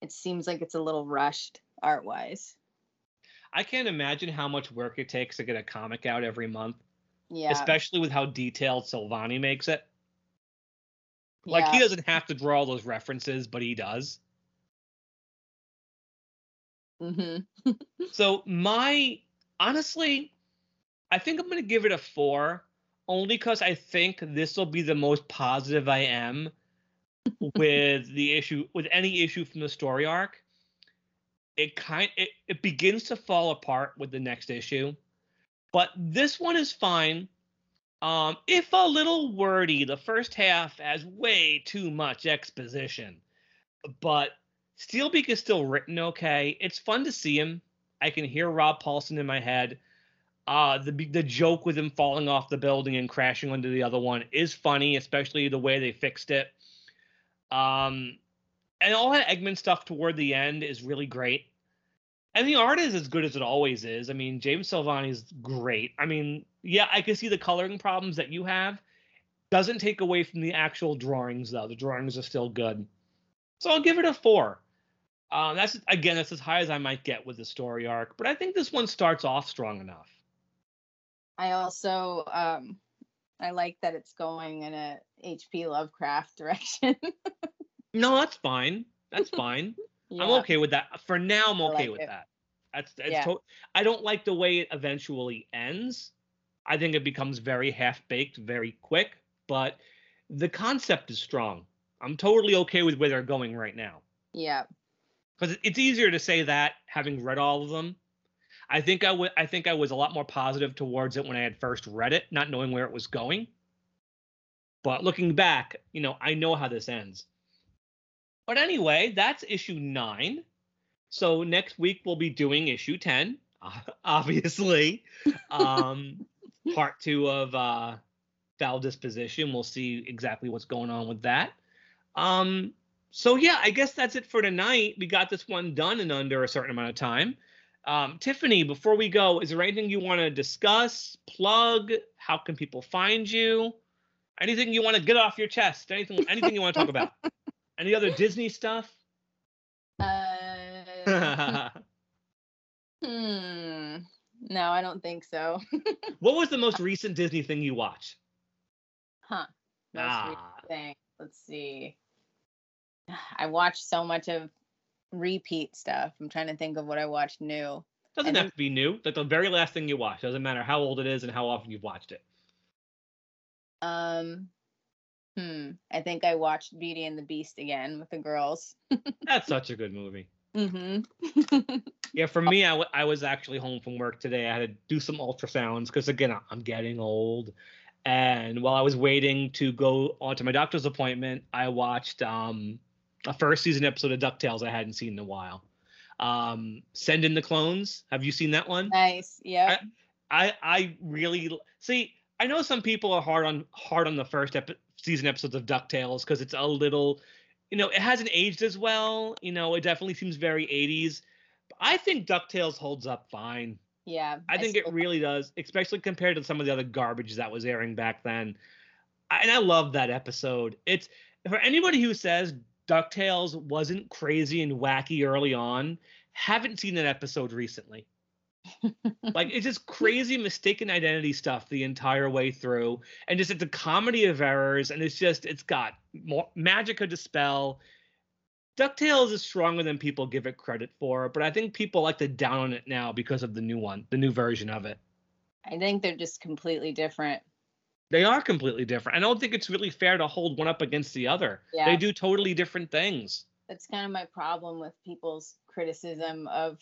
it 0.04 0.12
seems 0.12 0.46
like 0.46 0.60
it's 0.60 0.74
a 0.74 0.80
little 0.80 1.06
rushed 1.06 1.62
art 1.82 2.04
wise. 2.04 2.54
I 3.54 3.62
can't 3.62 3.88
imagine 3.88 4.28
how 4.28 4.48
much 4.48 4.70
work 4.70 4.98
it 4.98 5.08
takes 5.08 5.38
to 5.38 5.44
get 5.44 5.56
a 5.56 5.62
comic 5.62 6.04
out 6.04 6.22
every 6.24 6.46
month, 6.46 6.76
Yeah. 7.30 7.50
especially 7.50 8.00
with 8.00 8.10
how 8.10 8.26
detailed 8.26 8.84
Silvani 8.84 9.40
makes 9.40 9.66
it. 9.66 9.82
Like 11.46 11.64
yeah. 11.64 11.72
he 11.72 11.78
doesn't 11.78 12.06
have 12.06 12.26
to 12.26 12.34
draw 12.34 12.58
all 12.58 12.66
those 12.66 12.84
references, 12.84 13.46
but 13.46 13.62
he 13.62 13.74
does. 13.74 14.20
Mm-hmm. 17.00 17.70
So 18.12 18.42
my 18.46 19.18
honestly, 19.58 20.32
I 21.10 21.18
think 21.18 21.40
I'm 21.40 21.48
gonna 21.48 21.62
give 21.62 21.86
it 21.86 21.92
a 21.92 21.98
four, 21.98 22.64
only 23.08 23.26
because 23.26 23.62
I 23.62 23.74
think 23.74 24.18
this 24.20 24.56
will 24.56 24.66
be 24.66 24.82
the 24.82 24.94
most 24.94 25.26
positive 25.28 25.88
I 25.88 26.00
am 26.00 26.50
with 27.56 28.12
the 28.14 28.32
issue 28.32 28.66
with 28.74 28.86
any 28.90 29.22
issue 29.22 29.44
from 29.44 29.60
the 29.60 29.68
story 29.68 30.06
arc. 30.06 30.36
It 31.56 31.76
kind 31.76 32.10
it, 32.16 32.30
it 32.48 32.62
begins 32.62 33.04
to 33.04 33.16
fall 33.16 33.52
apart 33.52 33.92
with 33.98 34.10
the 34.10 34.20
next 34.20 34.50
issue. 34.50 34.94
But 35.72 35.90
this 35.96 36.38
one 36.38 36.56
is 36.56 36.72
fine. 36.72 37.28
Um, 38.02 38.36
if 38.46 38.72
a 38.72 38.86
little 38.86 39.34
wordy, 39.34 39.84
the 39.84 39.96
first 39.96 40.34
half 40.34 40.78
has 40.78 41.04
way 41.06 41.62
too 41.64 41.90
much 41.90 42.26
exposition. 42.26 43.16
But 44.00 44.30
Steelbeak 44.78 45.28
is 45.28 45.40
still 45.40 45.64
written 45.64 45.98
okay. 45.98 46.56
It's 46.60 46.78
fun 46.78 47.04
to 47.04 47.12
see 47.12 47.38
him. 47.38 47.62
I 48.02 48.10
can 48.10 48.24
hear 48.24 48.50
Rob 48.50 48.82
Paulsen 48.82 49.18
in 49.18 49.26
my 49.26 49.40
head. 49.40 49.78
Uh, 50.46 50.76
the 50.76 50.92
the 50.92 51.22
joke 51.22 51.64
with 51.64 51.78
him 51.78 51.90
falling 51.90 52.28
off 52.28 52.50
the 52.50 52.58
building 52.58 52.96
and 52.96 53.08
crashing 53.08 53.50
into 53.50 53.70
the 53.70 53.82
other 53.82 53.98
one 53.98 54.24
is 54.30 54.52
funny, 54.52 54.96
especially 54.96 55.48
the 55.48 55.58
way 55.58 55.78
they 55.78 55.92
fixed 55.92 56.30
it. 56.30 56.48
Um, 57.54 58.18
and 58.80 58.94
all 58.94 59.12
that 59.12 59.28
Eggman 59.28 59.56
stuff 59.56 59.84
toward 59.84 60.16
the 60.16 60.34
end 60.34 60.64
is 60.64 60.82
really 60.82 61.06
great. 61.06 61.46
And 62.34 62.48
the 62.48 62.56
art 62.56 62.80
is 62.80 62.94
as 62.94 63.06
good 63.06 63.24
as 63.24 63.36
it 63.36 63.42
always 63.42 63.84
is. 63.84 64.10
I 64.10 64.12
mean, 64.12 64.40
James 64.40 64.68
Silvani 64.68 65.08
is 65.10 65.24
great. 65.40 65.92
I 65.96 66.06
mean, 66.06 66.44
yeah, 66.64 66.88
I 66.92 67.00
can 67.00 67.14
see 67.14 67.28
the 67.28 67.38
coloring 67.38 67.78
problems 67.78 68.16
that 68.16 68.32
you 68.32 68.44
have. 68.44 68.78
Doesn't 69.50 69.78
take 69.78 70.00
away 70.00 70.24
from 70.24 70.40
the 70.40 70.52
actual 70.52 70.96
drawings 70.96 71.52
though. 71.52 71.68
The 71.68 71.76
drawings 71.76 72.18
are 72.18 72.22
still 72.22 72.48
good. 72.48 72.84
So 73.60 73.70
I'll 73.70 73.82
give 73.82 73.98
it 73.98 74.04
a 74.04 74.12
four. 74.12 74.58
Um, 75.30 75.54
that's 75.54 75.78
again, 75.86 76.16
that's 76.16 76.32
as 76.32 76.40
high 76.40 76.60
as 76.60 76.70
I 76.70 76.78
might 76.78 77.04
get 77.04 77.24
with 77.24 77.36
the 77.36 77.44
story 77.44 77.86
arc, 77.86 78.16
but 78.16 78.26
I 78.26 78.34
think 78.34 78.54
this 78.54 78.72
one 78.72 78.88
starts 78.88 79.24
off 79.24 79.48
strong 79.48 79.80
enough. 79.80 80.08
I 81.38 81.52
also 81.52 82.24
um 82.32 82.78
I 83.40 83.50
like 83.50 83.76
that 83.82 83.94
it's 83.94 84.12
going 84.12 84.62
in 84.62 84.74
a 84.74 84.98
HP 85.24 85.68
Lovecraft 85.68 86.36
direction. 86.38 86.96
No, 87.92 88.16
that's 88.16 88.36
fine. 88.36 88.84
That's 89.10 89.30
fine. 89.30 89.74
I'm 90.12 90.30
okay 90.40 90.56
with 90.56 90.70
that. 90.70 90.86
For 91.06 91.18
now, 91.18 91.44
I'm 91.48 91.60
okay 91.60 91.74
like 91.88 91.90
with 91.90 92.00
it. 92.02 92.06
that. 92.08 92.24
That's, 92.72 92.92
that's 92.94 93.10
Yeah. 93.10 93.24
to- 93.24 93.40
I 93.74 93.82
don't 93.82 94.02
like 94.02 94.24
the 94.24 94.34
way 94.34 94.58
it 94.58 94.68
eventually 94.72 95.48
ends. 95.52 96.12
I 96.66 96.76
think 96.78 96.94
it 96.94 97.04
becomes 97.04 97.38
very 97.38 97.70
half 97.70 98.00
baked 98.08 98.36
very 98.38 98.76
quick, 98.80 99.10
but 99.48 99.76
the 100.30 100.48
concept 100.48 101.10
is 101.10 101.18
strong. 101.20 101.66
I'm 102.00 102.16
totally 102.16 102.54
okay 102.56 102.82
with 102.82 102.96
where 102.96 103.08
they're 103.08 103.22
going 103.22 103.54
right 103.56 103.74
now. 103.76 104.00
Yeah. 104.32 104.64
because 105.38 105.56
it's 105.62 105.78
easier 105.78 106.10
to 106.10 106.18
say 106.18 106.42
that 106.42 106.72
having 106.86 107.22
read 107.22 107.38
all 107.38 107.62
of 107.62 107.70
them. 107.70 107.96
I 108.68 108.80
think 108.80 109.04
I 109.04 109.12
would. 109.12 109.30
I 109.36 109.46
think 109.46 109.66
I 109.66 109.74
was 109.74 109.90
a 109.90 109.94
lot 109.94 110.14
more 110.14 110.24
positive 110.24 110.74
towards 110.74 111.16
it 111.16 111.26
when 111.26 111.36
I 111.36 111.40
had 111.40 111.58
first 111.58 111.86
read 111.86 112.12
it, 112.12 112.24
not 112.30 112.50
knowing 112.50 112.72
where 112.72 112.84
it 112.84 112.92
was 112.92 113.06
going. 113.06 113.46
But 114.82 115.02
looking 115.02 115.34
back, 115.34 115.76
you 115.92 116.00
know, 116.00 116.16
I 116.20 116.34
know 116.34 116.54
how 116.54 116.68
this 116.68 116.88
ends. 116.88 117.24
But 118.46 118.58
anyway, 118.58 119.12
that's 119.16 119.44
issue 119.48 119.78
nine. 119.80 120.44
So 121.08 121.42
next 121.42 121.78
week 121.78 122.02
we'll 122.04 122.16
be 122.16 122.30
doing 122.30 122.68
issue 122.68 122.98
ten, 122.98 123.38
obviously. 124.04 125.04
Um, 125.50 126.26
part 126.74 127.00
two 127.00 127.28
of 127.28 127.54
uh, 127.54 127.96
FOWL 128.58 128.80
Disposition. 128.80 129.52
We'll 129.52 129.62
see 129.62 130.04
exactly 130.06 130.48
what's 130.48 130.64
going 130.64 130.90
on 130.90 131.08
with 131.08 131.22
that. 131.22 131.52
Um, 132.16 132.72
so 133.10 133.36
yeah, 133.36 133.58
I 133.60 133.70
guess 133.70 133.92
that's 133.92 134.16
it 134.16 134.26
for 134.26 134.42
tonight. 134.42 134.96
We 134.98 135.06
got 135.06 135.30
this 135.30 135.46
one 135.46 135.74
done 135.74 136.00
in 136.00 136.10
under 136.10 136.44
a 136.44 136.48
certain 136.48 136.70
amount 136.70 136.90
of 136.90 136.94
time. 136.96 137.36
Um, 137.86 138.18
Tiffany, 138.18 138.62
before 138.64 138.96
we 138.96 139.08
go, 139.08 139.40
is 139.40 139.50
there 139.50 139.60
anything 139.62 139.90
you 139.90 140.00
want 140.00 140.20
to 140.20 140.30
discuss, 140.30 141.16
plug? 141.28 141.92
How 142.16 142.38
can 142.38 142.56
people 142.56 142.80
find 142.82 143.30
you? 143.30 143.72
Anything 144.40 144.72
you 144.72 144.82
want 144.82 144.96
to 144.96 145.02
get 145.02 145.16
off 145.16 145.36
your 145.38 145.48
chest? 145.48 145.92
Anything? 145.92 146.24
Anything 146.28 146.54
you 146.54 146.62
want 146.62 146.74
to 146.74 146.80
talk 146.80 146.88
about? 146.88 147.10
Any 147.78 147.94
other 147.94 148.10
Disney 148.10 148.48
stuff? 148.48 148.90
Uh, 150.00 151.68
Hmm. 153.04 153.98
No, 154.48 154.70
I 154.70 154.80
don't 154.80 155.02
think 155.02 155.24
so. 155.24 155.60
what 156.20 156.36
was 156.36 156.48
the 156.48 156.56
most 156.56 156.80
recent 156.80 157.14
Disney 157.16 157.42
thing 157.42 157.60
you 157.62 157.74
watched? 157.74 158.16
Huh. 159.20 159.44
Most 159.92 160.04
Ah. 160.04 160.26
recent 160.28 160.68
thing. 160.68 160.94
Let's 161.20 161.38
see. 161.46 161.96
I 163.36 163.46
watched 163.46 163.84
so 163.86 164.04
much 164.04 164.28
of 164.28 164.48
repeat 165.18 165.76
stuff. 165.76 166.12
I'm 166.20 166.28
trying 166.28 166.48
to 166.48 166.56
think 166.56 166.76
of 166.76 166.86
what 166.86 166.98
I 166.98 167.06
watched 167.06 167.40
new. 167.40 167.84
Doesn't 168.16 168.34
have 168.36 168.50
to 168.50 168.56
be 168.56 168.70
new. 168.70 168.98
Like 169.04 169.14
the 169.14 169.24
very 169.24 169.48
last 169.48 169.74
thing 169.74 169.88
you 169.88 169.96
watch. 169.96 170.22
Doesn't 170.22 170.42
matter 170.42 170.62
how 170.62 170.78
old 170.78 171.00
it 171.00 171.06
is 171.06 171.24
and 171.24 171.32
how 171.32 171.48
often 171.48 171.70
you've 171.70 171.82
watched 171.82 172.12
it. 172.12 172.22
Um. 173.82 174.48
Hmm. 175.36 175.70
I 175.92 176.00
think 176.00 176.24
I 176.24 176.36
watched 176.36 176.78
Beauty 176.78 177.04
and 177.06 177.18
the 177.18 177.22
Beast 177.22 177.58
again 177.58 177.98
with 177.98 178.08
the 178.10 178.18
girls. 178.18 178.76
That's 179.26 179.48
such 179.48 179.70
a 179.70 179.76
good 179.76 179.92
movie. 179.92 180.28
Mm-hmm. 180.56 181.76
Yeah, 182.14 182.26
for 182.26 182.40
me, 182.40 182.64
I, 182.64 182.70
w- 182.70 182.88
I 182.94 183.02
was 183.04 183.24
actually 183.24 183.58
home 183.58 183.80
from 183.80 183.98
work 183.98 184.20
today. 184.20 184.48
I 184.48 184.56
had 184.56 184.68
to 184.68 184.74
do 184.86 185.00
some 185.00 185.16
ultrasounds 185.16 185.86
because 185.86 186.06
again, 186.06 186.32
I'm 186.48 186.60
getting 186.60 187.00
old. 187.00 187.52
And 188.06 188.62
while 188.62 188.74
I 188.74 188.82
was 188.82 188.94
waiting 188.94 189.50
to 189.52 189.72
go 189.72 190.16
on 190.20 190.36
to 190.36 190.44
my 190.44 190.52
doctor's 190.52 190.86
appointment, 190.86 191.42
I 191.52 191.68
watched 191.68 192.22
um, 192.22 192.78
a 193.26 193.32
first 193.34 193.62
season 193.62 193.84
episode 193.84 194.12
of 194.12 194.18
DuckTales 194.20 194.66
I 194.66 194.70
hadn't 194.70 194.94
seen 194.94 195.12
in 195.14 195.18
a 195.18 195.24
while. 195.24 195.64
Um, 196.20 196.82
Send 196.92 197.24
in 197.24 197.34
the 197.34 197.42
Clones. 197.42 198.04
Have 198.12 198.22
you 198.24 198.32
seen 198.32 198.50
that 198.52 198.68
one? 198.68 198.88
nice. 198.90 199.40
Yeah. 199.44 199.78
I 200.30 200.52
I 200.62 200.96
really 201.00 201.58
see. 201.80 202.12
I 202.40 202.46
know 202.46 202.62
some 202.62 202.82
people 202.82 203.12
are 203.12 203.22
hard 203.22 203.46
on 203.46 203.64
hard 203.70 204.06
on 204.06 204.16
the 204.16 204.24
first 204.24 204.56
epi- 204.56 204.76
season 204.96 205.26
episodes 205.26 205.54
of 205.54 205.66
Ducktales 205.66 206.20
because 206.20 206.40
it's 206.40 206.54
a 206.54 206.66
little, 206.66 207.20
you 207.70 207.78
know, 207.78 207.88
it 207.88 207.98
hasn't 207.98 208.30
aged 208.32 208.62
as 208.62 208.78
well. 208.78 209.36
You 209.42 209.52
know, 209.52 209.74
it 209.74 209.82
definitely 209.82 210.14
seems 210.14 210.36
very 210.36 210.66
80s. 210.66 211.20
But 211.68 211.78
I 211.80 211.96
think 211.98 212.26
Ducktales 212.26 212.76
holds 212.76 213.06
up 213.06 213.28
fine. 213.30 213.78
yeah. 214.06 214.38
I 214.48 214.58
think 214.58 214.76
it 214.76 214.84
really 214.92 215.18
does, 215.20 215.52
especially 215.56 215.98
compared 216.00 216.36
to 216.36 216.44
some 216.44 216.58
of 216.60 216.66
the 216.66 216.72
other 216.72 216.82
garbage 216.84 217.36
that 217.36 217.50
was 217.50 217.64
airing 217.64 217.94
back 217.94 218.22
then. 218.22 218.56
I- 219.30 219.40
And 219.42 219.50
I 219.50 219.58
love 219.58 219.92
that 219.92 220.10
episode. 220.10 220.76
It's 220.86 221.08
for 221.48 221.58
anybody 221.58 222.00
who 222.00 222.14
says 222.14 222.54
DuckTales 222.88 223.54
wasn't 223.54 224.10
crazy 224.10 224.62
and 224.62 224.72
wacky 224.72 225.26
early 225.26 225.54
on, 225.54 225.98
haven't 226.32 226.80
seen 226.80 226.96
an 226.98 227.06
episode 227.06 227.52
recently. 227.52 228.06
like 229.34 229.50
it's 229.52 229.64
just 229.64 229.86
crazy 229.86 230.38
mistaken 230.38 230.90
identity 230.90 231.32
stuff 231.32 231.68
the 231.68 231.82
entire 231.82 232.30
way 232.30 232.50
through, 232.50 233.00
and 233.28 233.38
just 233.38 233.50
it's 233.50 233.62
a 233.62 233.66
comedy 233.66 234.24
of 234.24 234.40
errors, 234.40 234.90
and 234.90 235.02
it's 235.02 235.16
just 235.16 235.44
it's 235.44 235.62
got 235.62 235.94
more 236.24 236.48
magic 236.54 236.98
to 236.98 237.06
dispel. 237.06 237.80
DuckTales 238.76 239.32
is 239.32 239.42
stronger 239.42 239.82
than 239.82 239.98
people 239.98 240.26
give 240.26 240.46
it 240.46 240.56
credit 240.56 240.90
for, 240.98 241.28
but 241.28 241.42
I 241.42 241.50
think 241.50 241.74
people 241.74 242.02
like 242.02 242.18
to 242.18 242.28
down 242.28 242.58
on 242.58 242.72
it 242.72 242.84
now 242.86 243.12
because 243.12 243.42
of 243.42 243.54
the 243.54 243.60
new 243.60 243.78
one, 243.78 244.06
the 244.10 244.16
new 244.16 244.32
version 244.32 244.68
of 244.68 244.84
it. 244.84 244.98
I 245.64 245.78
think 245.78 246.02
they're 246.02 246.16
just 246.16 246.40
completely 246.40 246.92
different. 246.92 247.42
They 248.10 248.24
are 248.24 248.40
completely 248.40 248.84
different. 248.84 249.16
I 249.16 249.20
don't 249.20 249.40
think 249.40 249.54
it's 249.54 249.70
really 249.70 249.90
fair 249.90 250.16
to 250.18 250.26
hold 250.26 250.58
one 250.58 250.68
up 250.68 250.82
against 250.82 251.14
the 251.14 251.26
other. 251.26 251.62
Yeah. 251.72 251.86
They 251.86 251.96
do 251.96 252.12
totally 252.12 252.54
different 252.54 252.90
things. 252.90 253.46
That's 253.68 253.86
kind 253.86 254.04
of 254.04 254.12
my 254.12 254.26
problem 254.32 254.78
with 254.78 254.92
people's 255.04 255.54
criticism 255.68 256.46
of 256.48 256.78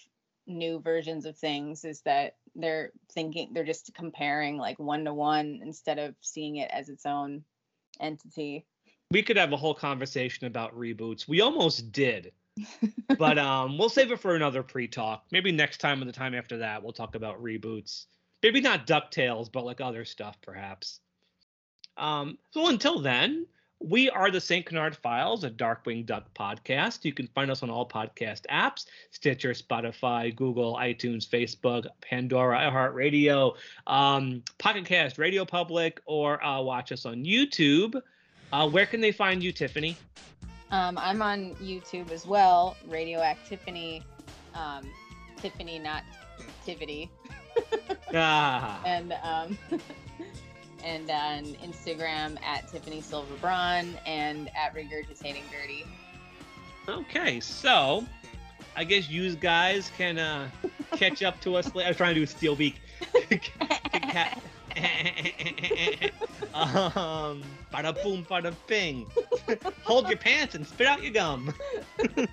new 0.46 0.80
versions 0.80 1.26
of 1.26 1.36
things 1.36 1.84
is 1.84 2.02
that 2.02 2.36
they're 2.54 2.90
thinking 3.12 3.50
they're 3.52 3.64
just 3.64 3.92
comparing 3.94 4.56
like 4.56 4.78
one 4.78 5.04
to 5.04 5.14
one 5.14 5.60
instead 5.62 5.98
of 5.98 6.14
seeing 6.20 6.56
it 6.56 6.70
as 6.72 6.88
its 6.88 7.06
own 7.06 7.44
entity. 8.00 8.66
We 9.10 9.22
could 9.22 9.36
have 9.36 9.52
a 9.52 9.56
whole 9.56 9.74
conversation 9.74 10.46
about 10.46 10.76
reboots. 10.76 11.28
We 11.28 11.40
almost 11.40 11.92
did. 11.92 12.32
but 13.18 13.38
um 13.38 13.78
we'll 13.78 13.88
save 13.88 14.12
it 14.12 14.20
for 14.20 14.34
another 14.34 14.62
pre-talk. 14.62 15.24
Maybe 15.30 15.52
next 15.52 15.78
time 15.78 16.02
or 16.02 16.04
the 16.04 16.12
time 16.12 16.34
after 16.34 16.58
that 16.58 16.82
we'll 16.82 16.92
talk 16.92 17.14
about 17.14 17.42
reboots. 17.42 18.06
Maybe 18.42 18.60
not 18.60 18.86
DuckTales, 18.86 19.50
but 19.50 19.64
like 19.64 19.80
other 19.80 20.04
stuff 20.04 20.36
perhaps. 20.42 21.00
Um 21.96 22.38
so 22.50 22.68
until 22.68 23.00
then, 23.00 23.46
we 23.80 24.08
are 24.10 24.30
the 24.30 24.40
St. 24.40 24.64
Canard 24.64 24.94
Files, 24.94 25.42
a 25.44 25.50
Darkwing 25.50 26.06
Duck 26.06 26.32
podcast. 26.34 27.04
You 27.04 27.12
can 27.12 27.26
find 27.28 27.50
us 27.50 27.62
on 27.62 27.70
all 27.70 27.88
podcast 27.88 28.42
apps 28.50 28.86
Stitcher, 29.10 29.50
Spotify, 29.50 30.34
Google, 30.34 30.76
iTunes, 30.76 31.28
Facebook, 31.28 31.86
Pandora, 32.00 32.58
iHeartRadio, 32.58 33.56
um, 33.86 34.42
Pocket 34.58 34.84
Cast, 34.84 35.18
Radio 35.18 35.44
Public, 35.44 36.00
or 36.06 36.42
uh, 36.44 36.60
watch 36.60 36.92
us 36.92 37.04
on 37.06 37.24
YouTube. 37.24 38.00
Uh, 38.52 38.68
where 38.68 38.86
can 38.86 39.00
they 39.00 39.12
find 39.12 39.42
you, 39.42 39.50
Tiffany? 39.50 39.96
Um, 40.70 40.96
I'm 40.98 41.20
on 41.20 41.54
YouTube 41.56 42.10
as 42.10 42.26
well, 42.26 42.76
Radioactivity, 42.88 44.02
um, 44.54 44.88
Tiffany, 45.36 45.78
not 45.78 46.02
Tivity, 46.66 47.08
Ah, 48.14 48.80
and 48.86 49.12
um, 49.22 49.58
and 50.82 51.08
on 51.10 51.44
Instagram 51.64 52.40
at 52.42 52.68
Tiffany 52.68 53.00
Silver 53.00 53.34
Braun 53.40 53.94
and 54.06 54.50
at 54.56 54.74
Regurgitating 54.74 55.42
Dirty. 55.50 55.84
okay, 56.88 57.40
so 57.40 58.04
I 58.76 58.84
guess 58.84 59.08
you 59.08 59.34
guys 59.36 59.90
can 59.96 60.18
uh, 60.18 60.48
catch 60.96 61.22
up 61.22 61.40
to 61.42 61.56
us 61.56 61.74
later. 61.74 61.86
I 61.86 61.90
was 61.90 61.96
trying 61.96 62.14
to 62.14 62.20
do 62.20 62.24
a 62.24 62.26
Steelbeak. 62.26 62.74
Um, 66.54 67.42
bada 67.72 68.02
boom, 68.02 68.24
bada 68.24 68.54
bing. 68.66 69.06
Hold 69.84 70.08
your 70.08 70.18
pants 70.18 70.54
and 70.54 70.66
spit 70.66 70.86
out 70.86 71.02
your 71.02 71.12
gum. 71.12 71.54
Oh, 72.18 72.26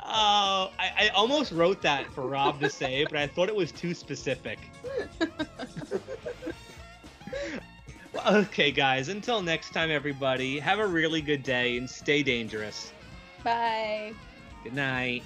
I, 0.78 0.78
I 0.78 1.10
almost 1.14 1.52
wrote 1.52 1.82
that 1.82 2.12
for 2.12 2.26
Rob 2.26 2.60
to 2.60 2.70
say, 2.70 3.04
but 3.04 3.18
I 3.18 3.26
thought 3.26 3.48
it 3.48 3.56
was 3.56 3.72
too 3.72 3.94
specific. 3.94 4.58
Well, 8.14 8.36
okay, 8.36 8.70
guys, 8.70 9.08
until 9.08 9.42
next 9.42 9.70
time, 9.70 9.90
everybody, 9.90 10.60
have 10.60 10.78
a 10.78 10.86
really 10.86 11.20
good 11.20 11.42
day 11.42 11.76
and 11.78 11.90
stay 11.90 12.22
dangerous. 12.22 12.92
Bye. 13.42 14.12
Good 14.62 14.74
night. 14.74 15.24